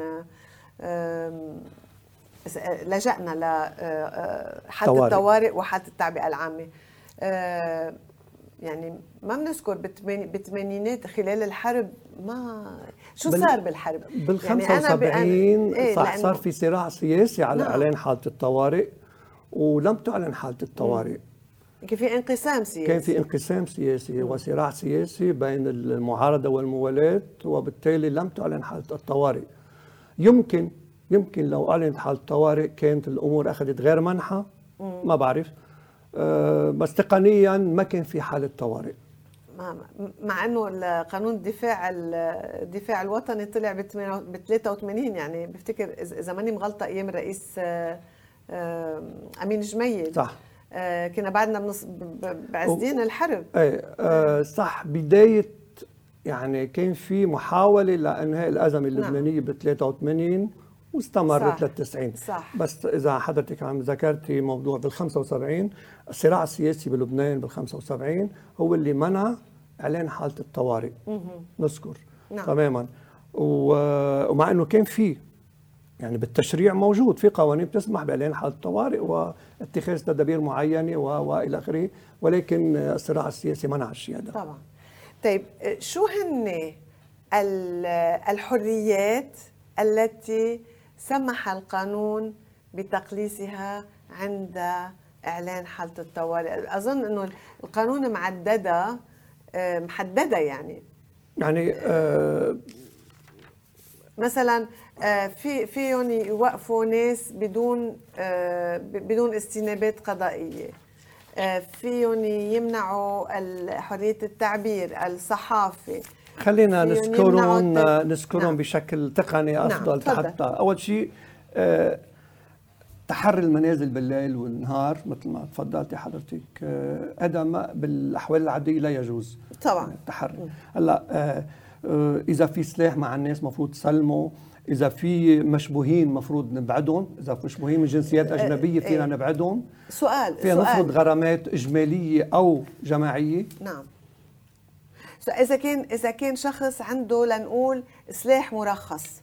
[2.85, 6.67] لجأنا لحالة آه، الطوارئ وحالة التعبئة العامة
[8.59, 11.89] يعني ما بنذكر بالثمانينات خلال الحرب
[12.23, 12.79] ما
[13.15, 17.71] شو صار بالحرب؟ بال 75 يعني إيه صح صار في صراع سياسي على نعم.
[17.71, 18.89] اعلان حالة الطوارئ
[19.51, 21.17] ولم تعلن حالة الطوارئ
[21.87, 22.85] كان في انقسام سياسي.
[22.87, 29.43] كان في انقسام سياسي وصراع سياسي بين المعارضة والموالاة وبالتالي لم تعلن حالة الطوارئ.
[30.19, 30.71] يمكن
[31.11, 34.45] يمكن لو أعلنت حالة الطوارئ كانت الأمور أخذت غير منحة
[34.79, 35.47] ما بعرف.
[36.15, 38.93] أه بس تقنيا ما كان في حالة طوارئ
[40.23, 41.89] مع إنه قانون الدفاع
[42.61, 47.99] الدفاع الوطني طلع ب 83 يعني بفتكر إذا ماني مغلطة أيام الرئيس آه،
[49.43, 50.15] أمين جميل.
[50.15, 50.35] صح.
[51.15, 51.86] كنا بعدنا بنص
[52.49, 53.45] بعزين الحرب.
[53.55, 55.45] إيه آه صح بداية
[56.25, 58.97] يعني كان في محاولة لإنهاء الأزمة نعم.
[58.97, 60.49] اللبنانية ب 83
[60.93, 62.58] واستمرت لل 90 صح.
[62.58, 65.69] بس إذا حضرتك عم ذكرتي موضوع بال 75
[66.10, 69.36] الصراع السياسي بلبنان بال 75 هو اللي منع
[69.82, 70.91] إعلان حالة الطوارئ.
[71.60, 71.97] نذكر.
[72.32, 72.45] نعم.
[72.45, 72.88] تماما.
[73.34, 75.17] ومع إنه كان في
[75.99, 81.89] يعني بالتشريع موجود في قوانين بتسمح بإعلان حالة طوارئ واتخاذ تدابير معينة وإلى آخره
[82.21, 84.57] ولكن الصراع السياسي منع الشيء هذا طبعا.
[85.23, 85.41] طيب
[85.79, 86.73] شو هن
[88.29, 89.38] الحريات
[89.79, 90.62] التي
[90.97, 92.33] سمح القانون
[92.73, 94.57] بتقليصها عند
[95.27, 97.29] إعلان حالة الطوارئ؟ أظن إنه
[97.63, 98.99] القانون معدده
[99.55, 100.83] محددة يعني.
[101.38, 102.57] يعني آه
[104.19, 104.67] مثلا
[105.03, 110.69] آه، في فيهم يوقفوا ناس بدون آه، بدون استنابات قضائية.
[111.38, 113.27] آه، فيهم يمنعوا
[113.79, 116.01] حريه التعبير الصحافة.
[116.38, 117.73] خلينا نذكرهم
[118.08, 118.58] نذكرهم نعم.
[118.58, 120.17] بشكل تقني نعم، أفضل نعم.
[120.17, 120.43] حتى.
[120.43, 121.12] أول شيء
[123.08, 126.63] تحري المنازل بالليل والنهار مثل ما تفضلتي حضرتك
[127.19, 129.39] هذا بالأحوال العادية لا يجوز.
[129.62, 129.86] طبعا.
[129.86, 131.43] التحري هلأ
[132.29, 134.31] إذا في سلاح مع الناس مفروض تسلمه.
[134.69, 137.15] إذا في مشبوهين مفروض نبعدهم.
[137.19, 139.09] إذا في مشبوهين من جنسيات أه، أجنبية فينا إيه.
[139.09, 139.65] نبعدهم.
[139.89, 140.55] سؤال فينا.
[140.55, 143.45] نفرض غرامات إجمالية أو جماعية.
[143.61, 143.83] نعم.
[145.39, 149.21] إذا كان إذا كان شخص عنده لنقول سلاح مرخص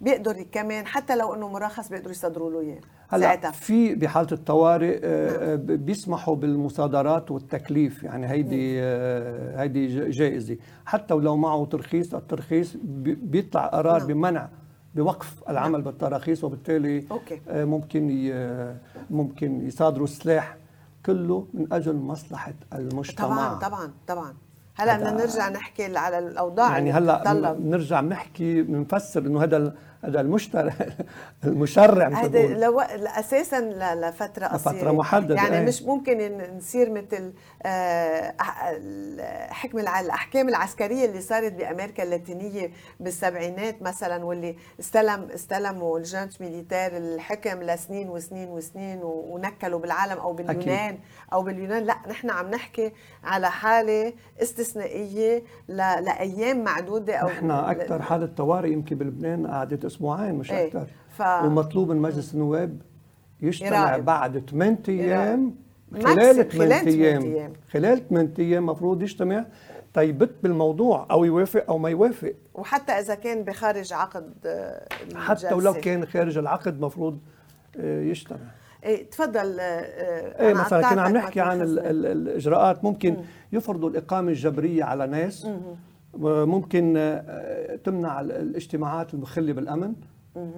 [0.00, 2.80] بيقدر كمان حتى لو إنه مرخص بيقدروا يصدروا له إياه.
[3.08, 5.52] هلأ في بحالة الطوارئ آه،.
[5.52, 13.66] آه، بيسمحوا بالمصادرات والتكليف يعني هيدي آه، هيدي جائزة حتى ولو معه ترخيص الترخيص بيطلع
[13.66, 14.06] قرار نعم.
[14.06, 14.48] بمنع
[14.94, 15.82] بوقف العمل نعم.
[15.82, 17.40] بالتراخيص وبالتالي أوكي.
[17.48, 18.32] ممكن
[19.10, 20.56] ممكن يصادروا السلاح
[21.06, 24.34] كله من أجل مصلحة المجتمع طبعا طبعا طبعا
[24.76, 30.74] هلأ بدنا نرجع نحكي على الأوضاع يعني هلأ بنرجع بنحكي بنفسر إنه هذا هذا المشترع
[31.44, 33.60] المشرع هذا لو أساسا
[33.94, 35.64] لفترة قصيرة لفتره محددة يعني إيه.
[35.64, 38.34] مش ممكن نصير مثل آه،
[39.50, 47.62] حكم الأحكام العسكرية اللي صارت بأمريكا اللاتينية بالسبعينات مثلا واللي استلم استلموا الجانت ميليتير الحكم
[47.62, 51.00] لسنين وسنين وسنين ونكلوا بالعالم أو باليونان أكيد.
[51.32, 52.92] أو باليونان لا نحن عم نحكي
[53.24, 54.12] على حالة
[54.42, 60.86] استثنائية لأيام معدودة أو نحن أكثر حالة طوارئ يمكن بلبنان قعدت أسبوعين مش إيه أكثر
[61.08, 61.22] ف...
[61.22, 62.78] ومطلوب من مجلس النواب
[63.40, 64.04] يجتمع يراقب.
[64.04, 65.54] بعد 8 أيام
[65.92, 67.52] خلال 8 أيام.
[67.72, 68.62] خلال 8 أيام.
[68.62, 69.46] المفروض يجتمع.
[69.94, 72.34] تيبت بالموضوع أو يوافق أو ما يوافق.
[72.54, 77.18] وحتى إذا كان بخارج عقد آه، حتى ولو كان خارج العقد مفروض
[77.76, 78.38] آه، يجتمع
[78.84, 82.84] إيه تفضل إيه مثلا كنا عم نحكي عن ال ال الإجراءات.
[82.84, 83.24] ممكن مم.
[83.52, 85.48] يفرضوا الإقامة الجبرية على ناس.
[86.20, 86.82] ممكن
[87.84, 89.94] تمنع الاجتماعات المخله بالأمن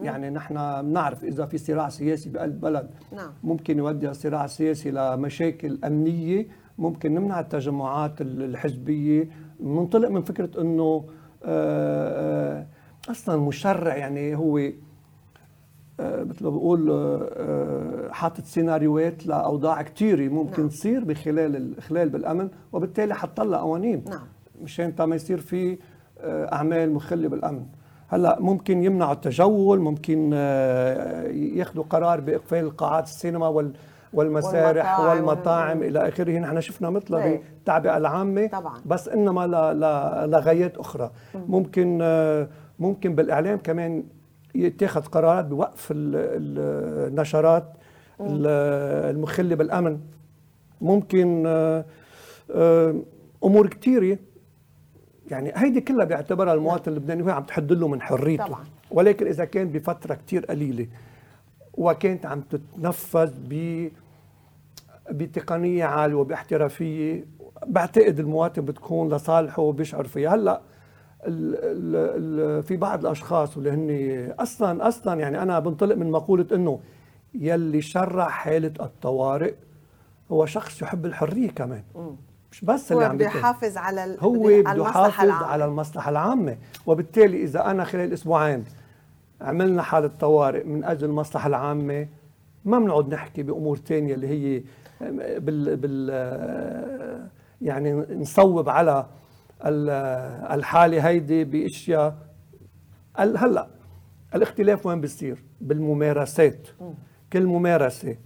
[0.02, 3.30] يعني نحن بنعرف إذا في صراع سياسي بقلب بلد نعم.
[3.44, 9.28] ممكن يؤدي الصراع السياسي لمشاكل أمنية ممكن نمنع التجمعات الحزبية
[9.60, 11.04] منطلق من فكرة إنه
[11.44, 12.66] آه، آه،
[13.10, 14.58] أصلا المشرع يعني هو
[16.00, 16.90] آه، مثل ما بقول
[18.10, 20.68] حاطط سيناريوهات لأوضاع كثيره ممكن نعم.
[20.68, 24.26] تصير بخلال الاخلال بالأمن وبالتالي حطلها قوانين نعم.
[24.62, 25.78] مشان ما يصير في
[26.24, 27.66] أعمال مخلة بالأمن.
[28.08, 30.32] هلأ ممكن يمنعوا التجول ممكن
[31.32, 33.72] ياخذوا قرار بإقفال القاعات السينما وال
[34.12, 36.38] والمسارح والمطاعم, والمطاعم إلى آخره.
[36.38, 37.42] نحن شفنا مثلها إيه.
[37.54, 38.80] بالتعبئة العامة طبعا.
[38.86, 39.46] بس إنما
[40.26, 41.10] لغايات أخرى.
[41.34, 41.98] ممكن
[42.78, 44.04] ممكن بالإعلام كمان
[44.54, 47.64] يتخذ قرارات بوقف النشرات
[48.20, 49.98] المخلة بالأمن.
[50.80, 51.84] ممكن آه،
[52.50, 52.94] آه،
[53.44, 54.18] أمور كثيره
[55.30, 58.46] يعني هيدي كلها بيعتبرها المواطن اللبناني وهي عم تحد له من حريته.
[58.46, 58.64] طبعا.
[58.90, 60.86] ولكن إذا كان بفترة كثير قليلة
[61.74, 63.88] وكانت عم تتنفذ ب
[65.10, 67.24] بتقنية عالية وباحترافية
[67.66, 70.34] بعتقد المواطن بتكون لصالحه وبيشعر فيها.
[70.34, 70.60] هلأ
[71.26, 76.80] ال ال في بعض الأشخاص واللي هن أصلا أصلا يعني أنا بنطلق من مقولة إنه
[77.34, 79.54] يلي شرع حالة الطوارئ
[80.32, 81.82] هو شخص يحب الحرية كمان.
[82.56, 86.56] مش بس اللي عم بيحافظ على هو بده يحافظ على المصلحة العامة.
[86.86, 88.64] وبالتالي إذا أنا خلال أسبوعين
[89.40, 92.08] عملنا حالة طوارئ من أجل المصلحة العامة
[92.64, 94.62] ما بنقعد نحكي بأمور ثانية اللي هي
[95.38, 97.28] بال, بال
[97.62, 99.06] يعني نصوب على
[100.50, 102.16] الحالة هيدي بأشياء.
[103.16, 103.68] هلأ
[104.34, 106.68] الاختلاف وين بيصير؟ بالممارسات.
[107.32, 108.16] كل ممارسة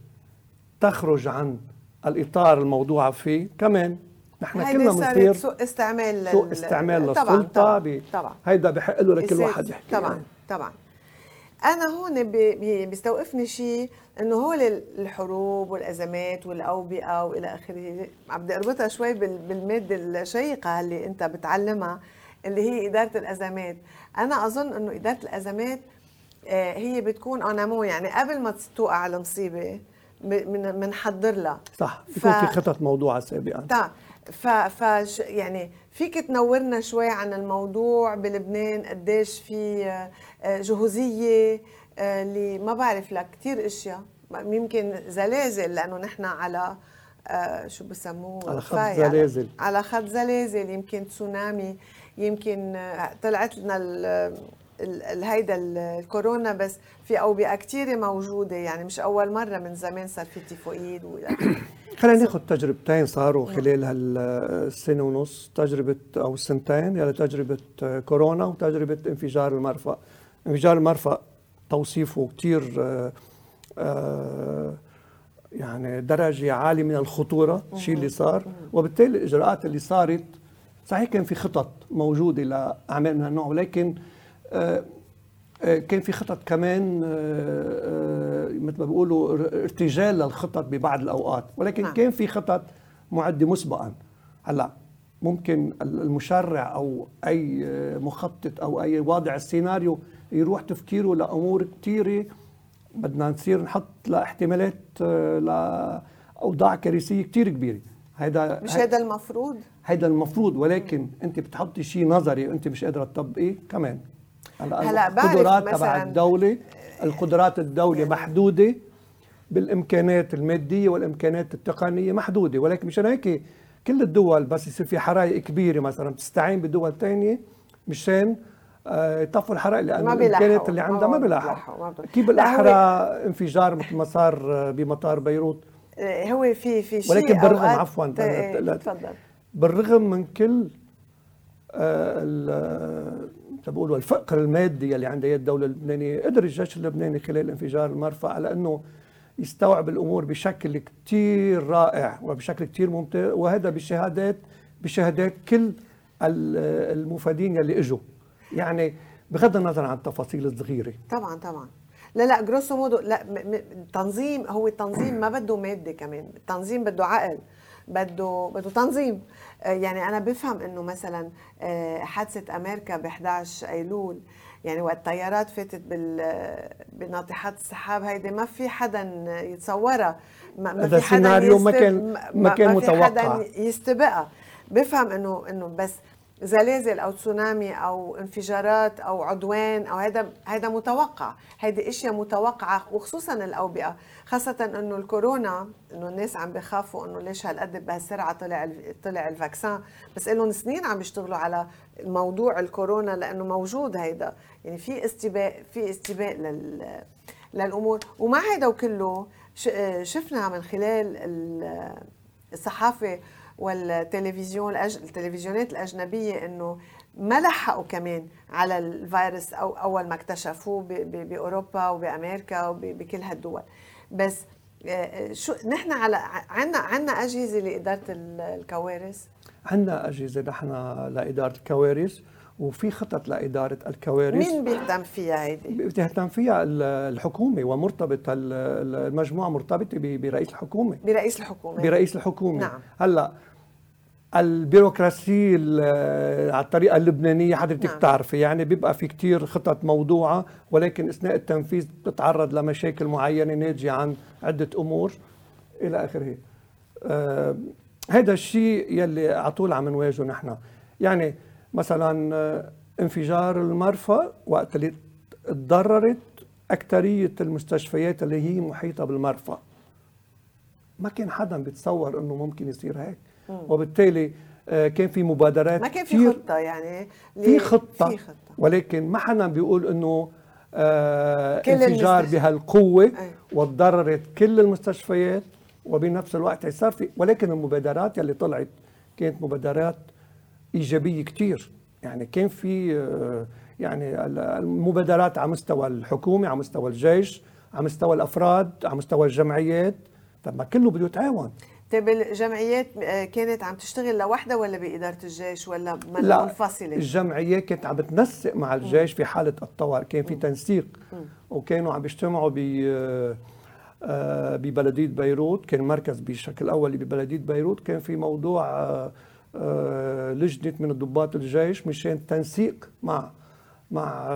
[0.80, 1.58] تخرج عن
[2.06, 3.48] الإطار الموضوع فيه.
[3.58, 3.96] كمان
[4.42, 7.22] نحن كلنا بنصير سوء استعمال سوء استعمال للسلطة.
[7.22, 9.96] طبعا طبعا, طبعا هيدا بحق له لكل واحد يحكي.
[9.96, 10.22] طبعا يعني.
[10.48, 10.72] طبعا.
[11.64, 12.30] أنا هون
[12.86, 14.62] بيستوقفني شيء إنه هول
[14.98, 18.06] الحروب والأزمات والأوبئة وإلى آخره.
[18.30, 22.00] عم بدي أربطها شوي بالماده الشيقة اللي أنت بتعلمها
[22.46, 23.76] اللي هي إدارة الأزمات.
[24.18, 25.80] أنا أظن إنه إدارة الأزمات
[26.48, 29.80] آه، هي بتكون انامو يعني قبل ما توقع المصيبة
[30.20, 31.60] بنحضر لها.
[31.78, 32.36] صح بيكون ف...
[32.36, 33.66] في خطط موضوعه سابقا.
[33.70, 33.90] طيب
[34.32, 34.48] ف...
[34.48, 39.84] ف يعني فيك تنورنا شوي عن الموضوع بلبنان قديش في
[40.42, 41.62] آه، جهوزية
[41.98, 44.02] آه، اللي ما بعرف لك كثير إشياء.
[44.34, 46.76] يمكن زلازل لأنه نحن على
[47.28, 49.48] آه، شو بسموه؟ على خط زلازل.
[49.58, 51.76] على خط زلازل يمكن تسونامي
[52.18, 52.78] يمكن
[53.22, 53.76] طلعت لنا
[55.22, 58.56] هيدا الكورونا بس في أوبئة كثيره موجودة.
[58.56, 61.04] يعني مش أول مرة من زمان صار في تيفوئيد
[62.00, 67.58] خلينا ناخذ تجربتين صاروا خلال هالسنة ونص تجربة أو السنتين يعني تجربة
[68.00, 69.98] كورونا وتجربة انفجار المرفأ.
[70.46, 71.20] انفجار المرفأ
[71.70, 73.12] توصيفه كثير آه،
[73.78, 74.74] آه،
[75.52, 78.44] يعني درجة عالية من الخطورة الشيء اللي صار.
[78.72, 80.24] وبالتالي الإجراءات اللي صارت
[80.86, 83.94] صحيح كان في خطط موجودة لاعمال من هالنوع ولكن
[84.52, 84.84] آه، آه،
[85.62, 91.44] كان في خطط كمان آه، مثل ما بيقولوا ارتجال للخطط ببعض الأوقات.
[91.56, 91.92] ولكن نعم.
[91.92, 92.62] كان في خطط
[93.12, 93.94] معدة مسبقا.
[94.42, 94.70] هلأ
[95.22, 97.64] ممكن المشرع أو أي
[97.98, 99.98] مخطط أو أي واضع السيناريو
[100.32, 102.24] يروح تفكيره لأمور كثيره
[102.94, 105.00] بدنا نصير نحط لاحتمالات
[105.40, 107.80] لاوضاع كارثية كثير كبيرة.
[108.16, 110.56] هيدا مش هيدا المفروض؟ هيدا المفروض.
[110.56, 114.00] ولكن أنت بتحطي شيء نظري وانت مش قادرة تطبقيه كمان.
[114.60, 116.58] هلا القدرات تبع الدولة
[117.02, 118.74] القدرات الدولة يعني محدودة
[119.50, 122.58] بالامكانات المادية والامكانات التقنية محدودة.
[122.58, 123.42] ولكن مشان هيك
[123.86, 127.40] كل الدول بس يصير في حرائق كبيرة مثلا بتستعين بدول ثانية
[127.88, 128.36] مشان
[128.86, 131.92] آه، يطفوا الحرائق لأن الإمكانيات اللي عندها ما بيلاحقوا.
[132.12, 132.70] كيف بالأحرى
[133.26, 135.64] انفجار مثل ما صار آه، بمطار بيروت.
[135.98, 139.08] آه، هو في في شيء ولكن بالرغم عفوا تفضل.
[139.54, 140.70] بالرغم من كل
[143.68, 148.80] بقولوا الفقر المادي اللي عند الدولة اللبنانية قدر الجيش اللبناني خلال انفجار المرفأ على إنه
[149.38, 154.36] يستوعب الأمور بشكل كثير رائع وبشكل كثير ممتع وهذا بشهادات
[154.82, 155.72] بشهادات كل
[156.22, 157.98] المفادين اللي إجوا.
[158.52, 158.94] يعني
[159.30, 160.92] بغض النظر عن التفاصيل الصغيرة.
[161.10, 161.68] طبعا طبعا.
[162.14, 167.38] لا لا جروسو مودو لا التنظيم هو التنظيم ما بده مادة كمان التنظيم بده عقل.
[167.90, 169.22] بده بده تنظيم.
[169.62, 174.20] آه، يعني أنا بفهم إنه مثلا آه، حادثة أمريكا ب 11 أيلول
[174.64, 176.34] يعني وقت الطيارات فاتت بال
[176.92, 179.02] بناطحات السحاب هيدي ما في حدا
[179.44, 180.16] يتصورها.
[180.58, 184.28] ما, في حدا ما كان ما كان متوقع ما في حدا يستبقها.
[184.70, 185.92] بفهم إنه إنه بس
[186.42, 191.34] زلازل أو تسونامي أو انفجارات أو عدوان أو هذا هذا متوقع.
[191.60, 193.96] هيدي أشياء متوقعة وخصوصا الأوبئة.
[194.26, 198.70] خاصة إنه الكورونا إنه الناس عم بخافوا إنه ليش هالقد بهالسرعة طلع
[199.02, 199.80] طلع الفاكسان.
[200.16, 201.66] بس لهم سنين عم يشتغلوا على
[202.04, 204.36] موضوع الكورونا لأنه موجود هيدا.
[204.64, 207.04] يعني في استباء في استباء لل
[207.54, 208.00] للأمور.
[208.18, 209.26] ومع هيدا وكله
[210.02, 211.16] شفنا من خلال
[212.52, 213.20] الصحافة
[213.60, 216.78] والتلفزيون التلفزيونات الأجنبية إنه
[217.18, 223.62] ما لحقوا كمان على الفيروس أو أول ما اكتشفوه بأوروبا وبأمريكا وبكل هالدول.
[224.10, 224.44] بس
[224.86, 226.16] آه، آه، شو نحن على
[226.50, 229.26] عندنا عندنا أجهزة لإدارة الكوارث؟
[229.66, 230.72] عندنا أجهزة نحن
[231.14, 232.20] لإدارة الكوارث
[232.58, 234.34] وفي خطط لإدارة الكوارث.
[234.34, 236.62] مين بيهتم فيها هيدي؟ بتهتم فيها
[237.08, 240.98] الحكومة ومرتبط المجموعة مرتبطة برئيس الحكومة.
[241.04, 241.82] برئيس الحكومة.
[241.82, 242.60] برئيس الحكومة.
[242.60, 242.80] نعم.
[243.00, 243.32] هلأ
[244.36, 245.56] البيروقراسية
[246.52, 247.96] على الطريقة اللبنانية حضرتك نعم.
[247.96, 254.16] بتعرفي يعني بيبقى في كتير خطط موضوعة ولكن أثناء التنفيذ بتتعرض لمشاكل معينة ناتجة عن
[254.42, 255.12] عدة أمور
[255.80, 256.36] إلى آخره.
[257.04, 257.56] آه
[258.10, 260.56] هذا الشيء يلي على طول عم نواجهه نحن.
[261.00, 261.34] يعني
[261.74, 264.94] مثلا آه، انفجار المرفأ وقت اللي
[265.44, 266.16] تضررت
[266.70, 269.60] أكثرية المستشفيات اللي هي محيطة بالمرفأ.
[270.98, 273.18] ما كان حدا بيتصور إنه ممكن يصير هيك.
[273.68, 274.32] وبالتالي
[274.68, 277.08] آه، كان في مبادرات ما كان في خطة يعني
[277.42, 278.34] في خطة في خطة.
[278.58, 280.30] ولكن ما حدا بيقول إنه
[280.74, 283.30] آه انفجار بهالقوة أي.
[283.52, 285.42] وتضررت كل المستشفيات
[285.84, 288.68] وبنفس الوقت صار في ولكن المبادرات اللي طلعت
[289.16, 289.96] كانت مبادرات
[290.74, 291.70] إيجابية كثير
[292.02, 293.46] يعني كان في آه
[293.80, 294.24] يعني
[294.58, 297.42] المبادرات على مستوى الحكومة على مستوى الجيش
[297.74, 299.94] على مستوى الأفراد على مستوى الجمعيات.
[300.44, 301.52] طب ما كله بده يتعاون.
[301.90, 307.86] طيب الجمعيات آه، كانت عم تشتغل لوحدها ولا بإدارة الجيش ولا لا منفصلة؟ الجمعيات كانت
[307.86, 310.86] عم بتنسق مع الجيش في حالة الطوارئ كان في تنسيق
[311.50, 312.58] وكانوا عم بيجتمعوا ب
[314.02, 318.64] آه، ببلدية بيروت كان مركز بشكل أولي ببلدية بيروت كان في موضوع
[319.54, 323.30] آه، لجنة من ضباط الجيش مشان تنسيق مع
[323.90, 324.30] مع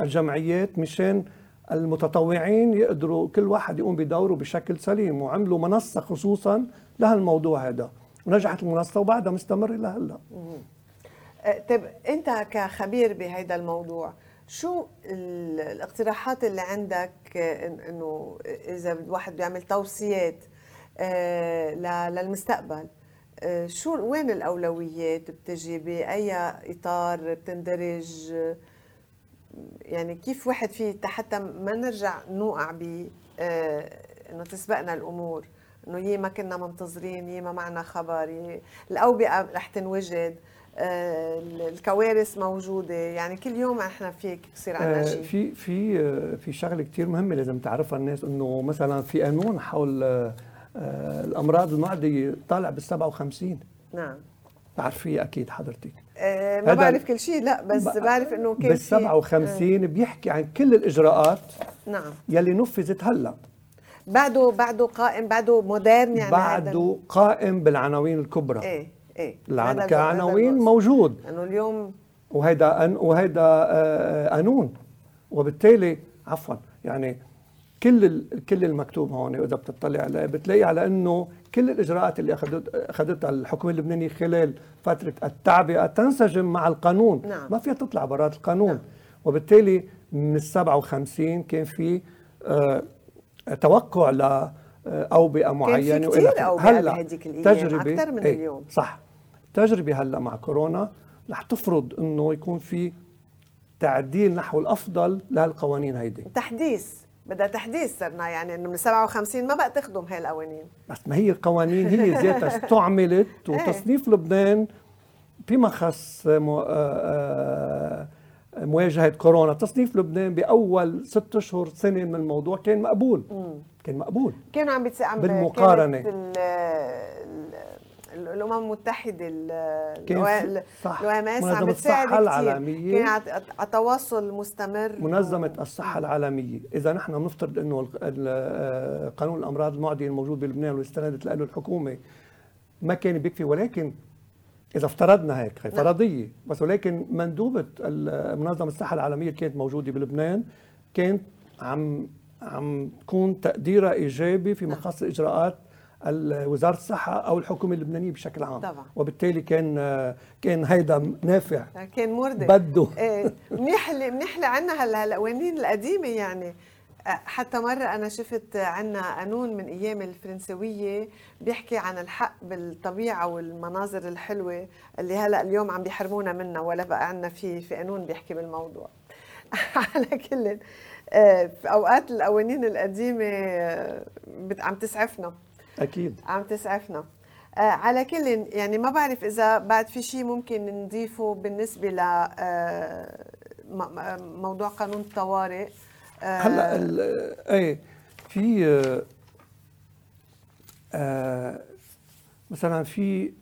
[0.00, 1.24] الجمعيات مشان
[1.72, 6.66] المتطوعين يقدروا كل واحد يقوم بدوره بشكل سليم وعملوا منصة خصوصا
[6.98, 7.90] لهالموضوع هذا.
[8.28, 10.18] ونجحت المنصة وبعدها مستمرة لهلا
[11.42, 14.14] أه، طيب أنت كخبير بهذا الموضوع
[14.46, 17.36] شو الاقتراحات اللي عندك
[17.88, 20.44] إنه إذا الواحد بيعمل توصيات
[20.98, 22.88] أه، للمستقبل
[23.40, 26.32] أه، شو وين الأولويات بتجي؟ بأي
[26.70, 28.34] إطار بتندرج؟
[29.82, 33.08] يعني كيف واحد في حتى ما نرجع نوقع ب
[34.30, 35.46] إنه تسبقنا الأمور؟
[35.88, 38.28] إنه يي ما كنا منتظرين يي ما معنا خبر
[38.90, 40.34] الأوبئة رح تنوجد
[40.80, 42.94] آه، الكوارث موجودة.
[42.94, 45.22] يعني كل يوم إحنا فيك بصير عندنا شيء.
[45.22, 50.34] في في في شغلة كثير مهمة لازم تعرفها الناس إنه مثلا في قانون حول آه،
[51.24, 53.60] الأمراض المعديه طالع بال 57
[53.94, 54.16] نعم.
[54.74, 55.92] بتعرفيه أكيد حضرتك.
[56.16, 60.74] أه ما بعرف كل شيء لا بس بعرف إنه كان بال 57 بيحكي عن كل
[60.74, 61.52] الإجراءات
[61.86, 62.12] نعم.
[62.28, 63.34] يلي نفذت هلأ.
[64.08, 68.62] بعده بعده قائم بعده مودرن يعني بعده قائم بالعناوين الكبرى.
[68.62, 68.86] إيه
[69.18, 69.36] إيه.
[69.48, 69.86] العن...
[69.86, 71.20] كعناوين موجود.
[71.28, 71.92] انه اليوم
[72.30, 72.96] وهيدا أن...
[72.96, 74.74] وهيدا آه قانون
[75.30, 77.18] وبالتالي عفوا يعني
[77.82, 78.44] كل ال...
[78.48, 83.72] كل المكتوب هون إذا بتطلع عليه بتلاقي على أنه كل الإجراءات اللي اخذت أخذتها الحكومة
[83.72, 87.22] اللبنانية خلال فترة التعبئة تنسجم مع القانون.
[87.28, 87.50] نعم.
[87.50, 88.68] ما فيها تطلع برات القانون.
[88.68, 88.80] نعم.
[89.24, 92.00] وبالتالي من ال 57 كان في
[92.46, 92.82] آه
[93.54, 94.50] توقع ل
[94.86, 98.64] أوبئة معينة كان في كثير أوبئة هلأ بهديك الأيام تجربة أكثر من إيه اليوم.
[98.70, 99.00] صح.
[99.54, 100.92] تجربة هلأ مع كورونا
[101.30, 102.92] رح تفرض إنه يكون في
[103.80, 106.22] تعديل نحو الأفضل لهالقوانين هيدي.
[106.34, 107.08] تحديث.
[107.26, 111.30] بدها تحديث صرنا يعني إنه من 57 ما بقى تخدم هاي القوانين بس ما هي
[111.30, 113.54] القوانين هي ذاتها استعملت إيه.
[113.54, 114.66] وتصنيف لبنان
[115.46, 118.08] فيما خص آه، آه،
[118.64, 119.52] مواجهة كورونا.
[119.52, 123.22] تصنيف لبنان بأول ست أشهر سنة من الموضوع كان مقبول.
[123.84, 124.32] كان مقبول.
[124.52, 126.32] كانوا عم عم بالمقارنة.
[128.14, 130.24] الأمم المتحدة الاو
[131.10, 132.98] إم إس عم بتساعد العالمية.
[132.98, 134.92] كان على تواصل مستمر.
[135.00, 135.62] منظمة و...
[135.62, 136.60] الصحة العالمية.
[136.74, 137.88] إذا نحن بنفترض إنه
[139.16, 141.96] قانون الأمراض المعديه الموجود بلبنان واللي استندت له الحكومة
[142.82, 143.92] ما كان بيكفي ولكن
[144.76, 145.84] إذا افترضنا هيك هي نعم.
[145.84, 147.66] فرضية بس ولكن مندوبة
[148.34, 150.44] منظمة الصحة العالمية كانت موجودة بلبنان
[150.94, 151.22] كانت
[151.60, 152.08] عم
[152.42, 154.78] عم تكون تقديرها إيجابي في نعم.
[154.78, 155.58] مخصص إجراءات
[156.06, 158.84] وزاره الصحة أو الحكومة اللبنانية بشكل عام طبعا.
[158.96, 159.74] وبالتالي كان
[160.42, 161.64] كان هيدا نافع
[161.96, 166.54] كان مرضي بده إيه منيح اللي منيح اللي عندنا هلا القوانين القديمة يعني
[167.08, 171.08] حتى مرة أنا شفت عنا قانون من أيام الفرنسوية
[171.40, 177.28] بيحكي عن الحق بالطبيعة والمناظر الحلوة اللي هلأ اليوم عم بيحرمونا منها ولا بقى عنا
[177.28, 178.88] في في قانون بيحكي بالموضوع.
[179.94, 180.58] على كل
[181.12, 183.24] أه، في أوقات القوانين القديمة
[184.26, 185.34] بت- عم تسعفنا.
[185.78, 186.20] أكيد.
[186.26, 187.04] عم تسعفنا.
[187.56, 193.24] آه على كل يعني ما بعرف إذا بعد في شيء ممكن نضيفه بالنسبة ل آه
[194.18, 195.68] موضوع قانون الطوارئ.
[196.22, 196.40] آه.
[196.40, 197.00] هلا ال-
[197.50, 197.80] إيه
[198.28, 199.02] في آه،
[200.94, 201.60] آه
[202.50, 203.32] مثلا في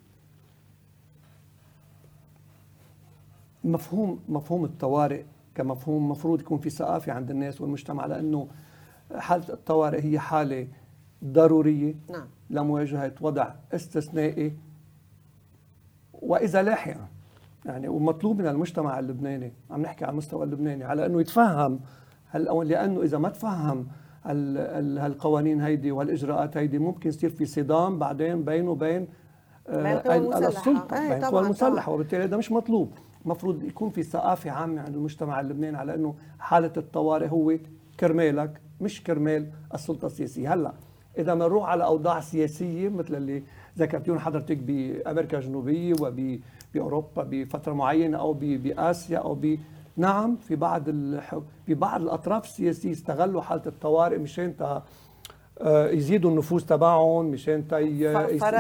[3.65, 5.25] مفهوم مفهوم الطوارئ
[5.55, 8.49] كمفهوم مفروض يكون في ثقافة عند الناس والمجتمع لأنه
[9.17, 10.69] حالة الطوارئ هي حالة
[11.25, 12.27] ضرورية نعم.
[12.51, 14.57] لمواجهه وضع استثنائي
[16.13, 17.09] وإذا لاحقا
[17.65, 21.81] يعني ومطلوب من المجتمع اللبناني عم نحكي على المستوى اللبناني على إنه يتفهم
[22.35, 23.87] لأنه إذا ما تفهم
[24.25, 29.09] هال- هال- هالقوانين هيدي وهالاجراءات هيدي ممكن يصير في صدام بعدين بينه وبين.
[30.49, 31.89] السلطة إيه بين القوى المسلحة طبعاً.
[31.95, 32.91] وبالتالي هذا مش مطلوب
[33.25, 37.53] المفروض يكون في ثقافة عامة عند المجتمع اللبناني على إنه حالة الطوارئ هو
[38.01, 40.73] كرمالك مش كرمال السلطة السياسية هلأ
[41.19, 43.43] إذا بنروح على أوضاع سياسية مثل اللي
[43.79, 49.59] ذكرتيهم حضرتك بأمريكا الجنوبية وباوروبا بفترة معينة أو بآسيا أو ب
[49.97, 50.83] نعم في بعض.
[51.67, 54.83] في بعض الأطراف السياسية استغلوا حالة الطوارئ مشان تا
[55.61, 57.65] آه، يزيدوا النفوذ تبعهم مشان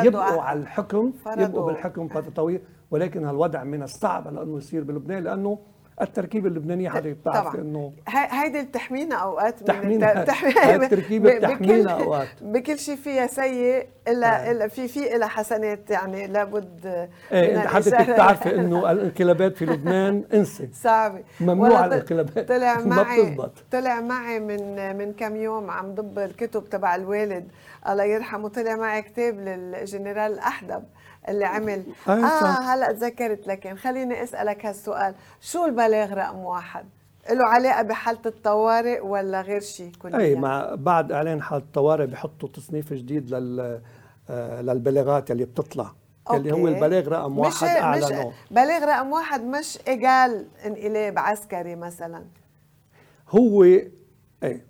[0.06, 1.12] يبقوا على الحكم.
[1.42, 2.60] يبقوا بالحكم فترة طويلة
[2.90, 5.58] ولكن هالوضع من الصعب على انه يصير بلبنان لأنه
[6.02, 10.26] التركيبه اللبنانيه حضرتك بتعرفي إنه هيدي بتحمينا أوقات تحمينا-
[10.74, 12.28] التركيبة بتحمينا بكل- أوقات.
[12.42, 14.52] بكل شيء فيها سيء الا آه.
[14.52, 18.10] إلا في في لها حسنات يعني لابد إيه حضرتك.
[18.10, 22.48] بتعرفي إنه الانقلابات في لبنان إنسي صعبة ممنوع الانقلابات.
[22.52, 23.52] طلع ما معي بتزبط.
[23.72, 27.48] طلع معي من من كم يوم عم ضب الكتب تبع الوالد
[27.88, 30.82] الله يرحمه طلع معي كتاب للجنرال الأحدب
[31.28, 32.60] اللي عمل أي آه صح.
[32.60, 36.84] هلا تذكرت لكن خليني أسألك هالسؤال شو البلاغ رقم واحد؟
[37.30, 42.48] له علاقة بحالة الطوارئ ولا غير شيء كليا؟ أي مع بعد إعلان حالة الطوارئ بحطوا
[42.48, 43.80] تصنيف جديد لل
[44.30, 45.92] آه، للبلاغات اللي بتطلع
[46.30, 46.74] اللي هو okay.
[46.74, 52.24] البلاغ رقم مش واحد مش اعلنوه بلاغ رقم واحد مش إيجال انقلاب عسكري مثلا
[53.30, 54.65] هو إيه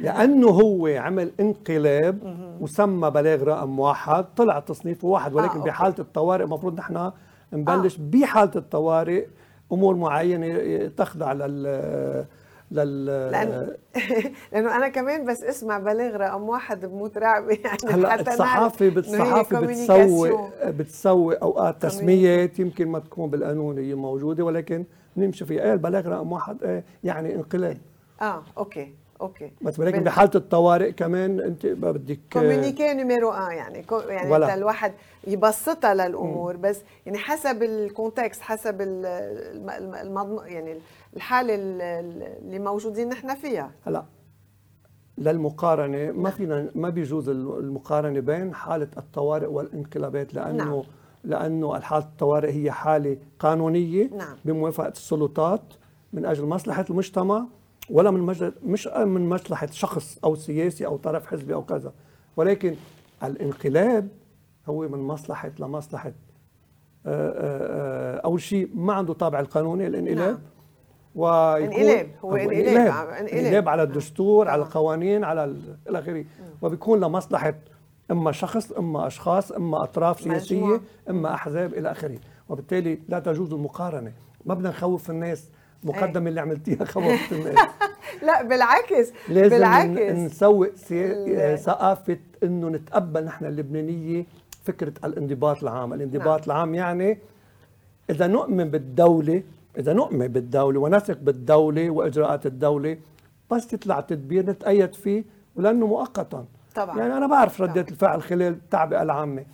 [0.00, 5.68] لأنه هو عمل انقلاب وسمى بلاغ رقم واحد طلع تصنيفه واحد ولكن أوكي.
[5.68, 7.12] بحالة الطوارئ المفروض نحن
[7.52, 9.26] نبلش بحالة الطوارئ
[9.72, 12.26] أمور معينة تخضع لل
[12.70, 13.76] لل لأن
[14.52, 19.60] لأنه أنا كمان بس اسمع بلاغ رقم واحد بموت رعبة يعني هلأ الصحافة بالصحافه.
[19.60, 24.84] بتسوي بتسوي أوقات تسميات يمكن ما تكون بالقانون هي موجودة ولكن
[25.16, 27.78] نمشي فيها إيه البلاغ رقم واحد إيه يعني انقلاب.
[28.22, 28.94] آه okay.
[29.20, 34.30] okay بس ولكن بحالة الطوارئ كمان أنت ما بدك كوميونيكي نيميرو 1 يعني كو يعني
[34.30, 34.54] ولا.
[34.54, 34.92] الواحد
[35.26, 40.78] يبسطها للأمور بس يعني حسب ال context حسب ال- الم- الم- المضم يعني
[41.16, 44.04] الحالة ال- ال- اللي موجودين نحن فيها هلا
[45.18, 50.82] للمقارنة ما فينا ما بيجوز المقارنة بين حالة الطوارئ والانقلابات لأنه نعم.
[51.24, 54.36] لأنه حاله الطوارئ هي حالة قانونية نعم.
[54.44, 55.62] بموافقة السلطات
[56.12, 57.44] من أجل مصلحة المجتمع
[57.90, 61.92] ولا من مجل مش من مصلحة شخص أو سياسي أو طرف حزبي أو كذا
[62.36, 62.74] ولكن
[63.24, 64.08] الانقلاب
[64.68, 66.12] هو من مصلحة لمصلحة
[67.06, 70.38] آه، آه، آه، أول شيء ما عنده طابع القانوني الانقلاب
[71.16, 71.62] نعم.
[71.62, 73.08] انقلاب، هو انقلاب، إنقلاب.
[73.08, 74.62] انقلاب على الدستور على.
[74.62, 76.24] القوانين على ال- إلى آخره
[76.62, 77.54] وبيكون لمصلحة
[78.10, 80.80] إما شخص إما أشخاص إما أطراف سياسية.
[81.10, 82.18] إما أحزاب إلى آخره
[82.48, 84.12] وبالتالي لا تجوز المقارنة
[84.44, 85.50] ما بدنا نخوف الناس
[85.84, 87.58] المقدمه اللي عملتيها خوفت الناس
[88.22, 91.56] لا بالعكس لازم بالعكس نسوق سي...
[91.56, 94.26] ثقافة إنه نتقبل نحن اللبنانية
[94.64, 96.56] فكرة الانضباط العام، الانضباط نعم.
[96.56, 97.18] العام يعني
[98.10, 99.42] إذا نؤمن بالدولة
[99.78, 102.98] إذا نؤمن بالدولة ونثق بالدولة وإجراءات الدولة
[103.50, 105.24] بس يطلع تدبير نتأيد فيه
[105.56, 106.98] ولأنه مؤقتا طبعا.
[106.98, 107.88] يعني أنا بعرف ردة طبعا.
[107.88, 109.44] الفعل خلال التعبئة العامة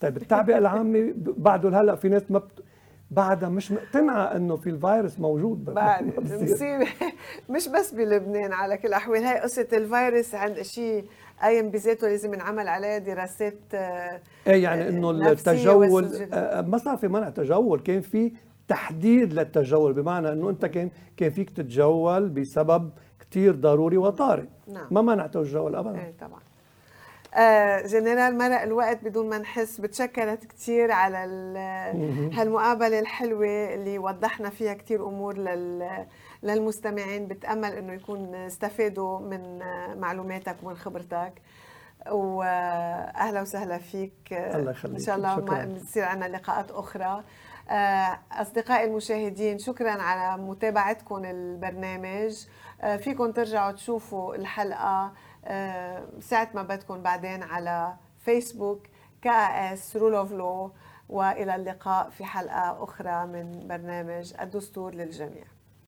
[0.00, 2.64] طيب التعبئة العامة بعده هلا في ناس ما بت...
[3.10, 5.64] بعدها مش مقتنعه إنه في الفيروس موجود.
[5.64, 6.86] بعد مصيبه
[7.54, 9.22] مش بس بلبنان على كل الأحوال.
[9.24, 11.04] هاي قصة الفيروس عند شيء
[11.42, 17.28] قايم بذاته لازم ينعمل عليه دراسات إيه يعني إنه التجول آه، ما صار في منع
[17.30, 18.32] تجول كان في
[18.68, 22.90] تحديد للتجول بمعنى إنه أنت كان كان فيك تتجول بسبب
[23.20, 24.44] كثير ضروري وطارئ.
[24.68, 24.86] نعم.
[24.90, 25.98] ما منعته الجول ابدا.
[25.98, 26.40] إيه طبعا.
[27.34, 31.18] آه جنرال مرق الوقت بدون ما نحس بتشكرت كثير على
[32.34, 36.06] هالمقابلة الحلوة اللي وضحنا فيها كثير أمور لل
[36.42, 39.58] للمستمعين بتأمل إنه يكون استفادوا من
[40.00, 41.32] معلوماتك ومن خبرتك.
[42.10, 44.12] واهلا وسهلا فيك.
[44.32, 44.94] الله يخليك.
[44.94, 47.24] ان شاء الله بتصير عندنا لقاءات أخرى.
[47.70, 52.46] آه، أصدقائي المشاهدين شكرا على متابعتكم البرنامج.
[52.80, 55.04] آه، فيكم ترجعوا تشوفوا الحلقة.
[55.04, 55.12] آه،
[56.20, 58.86] ساعة ما بدكم بعدين على فيسبوك
[59.22, 60.72] كاس رول أوف لو
[61.08, 65.44] وإلى اللقاء في حلقة أخرى من برنامج الدستور للجميع.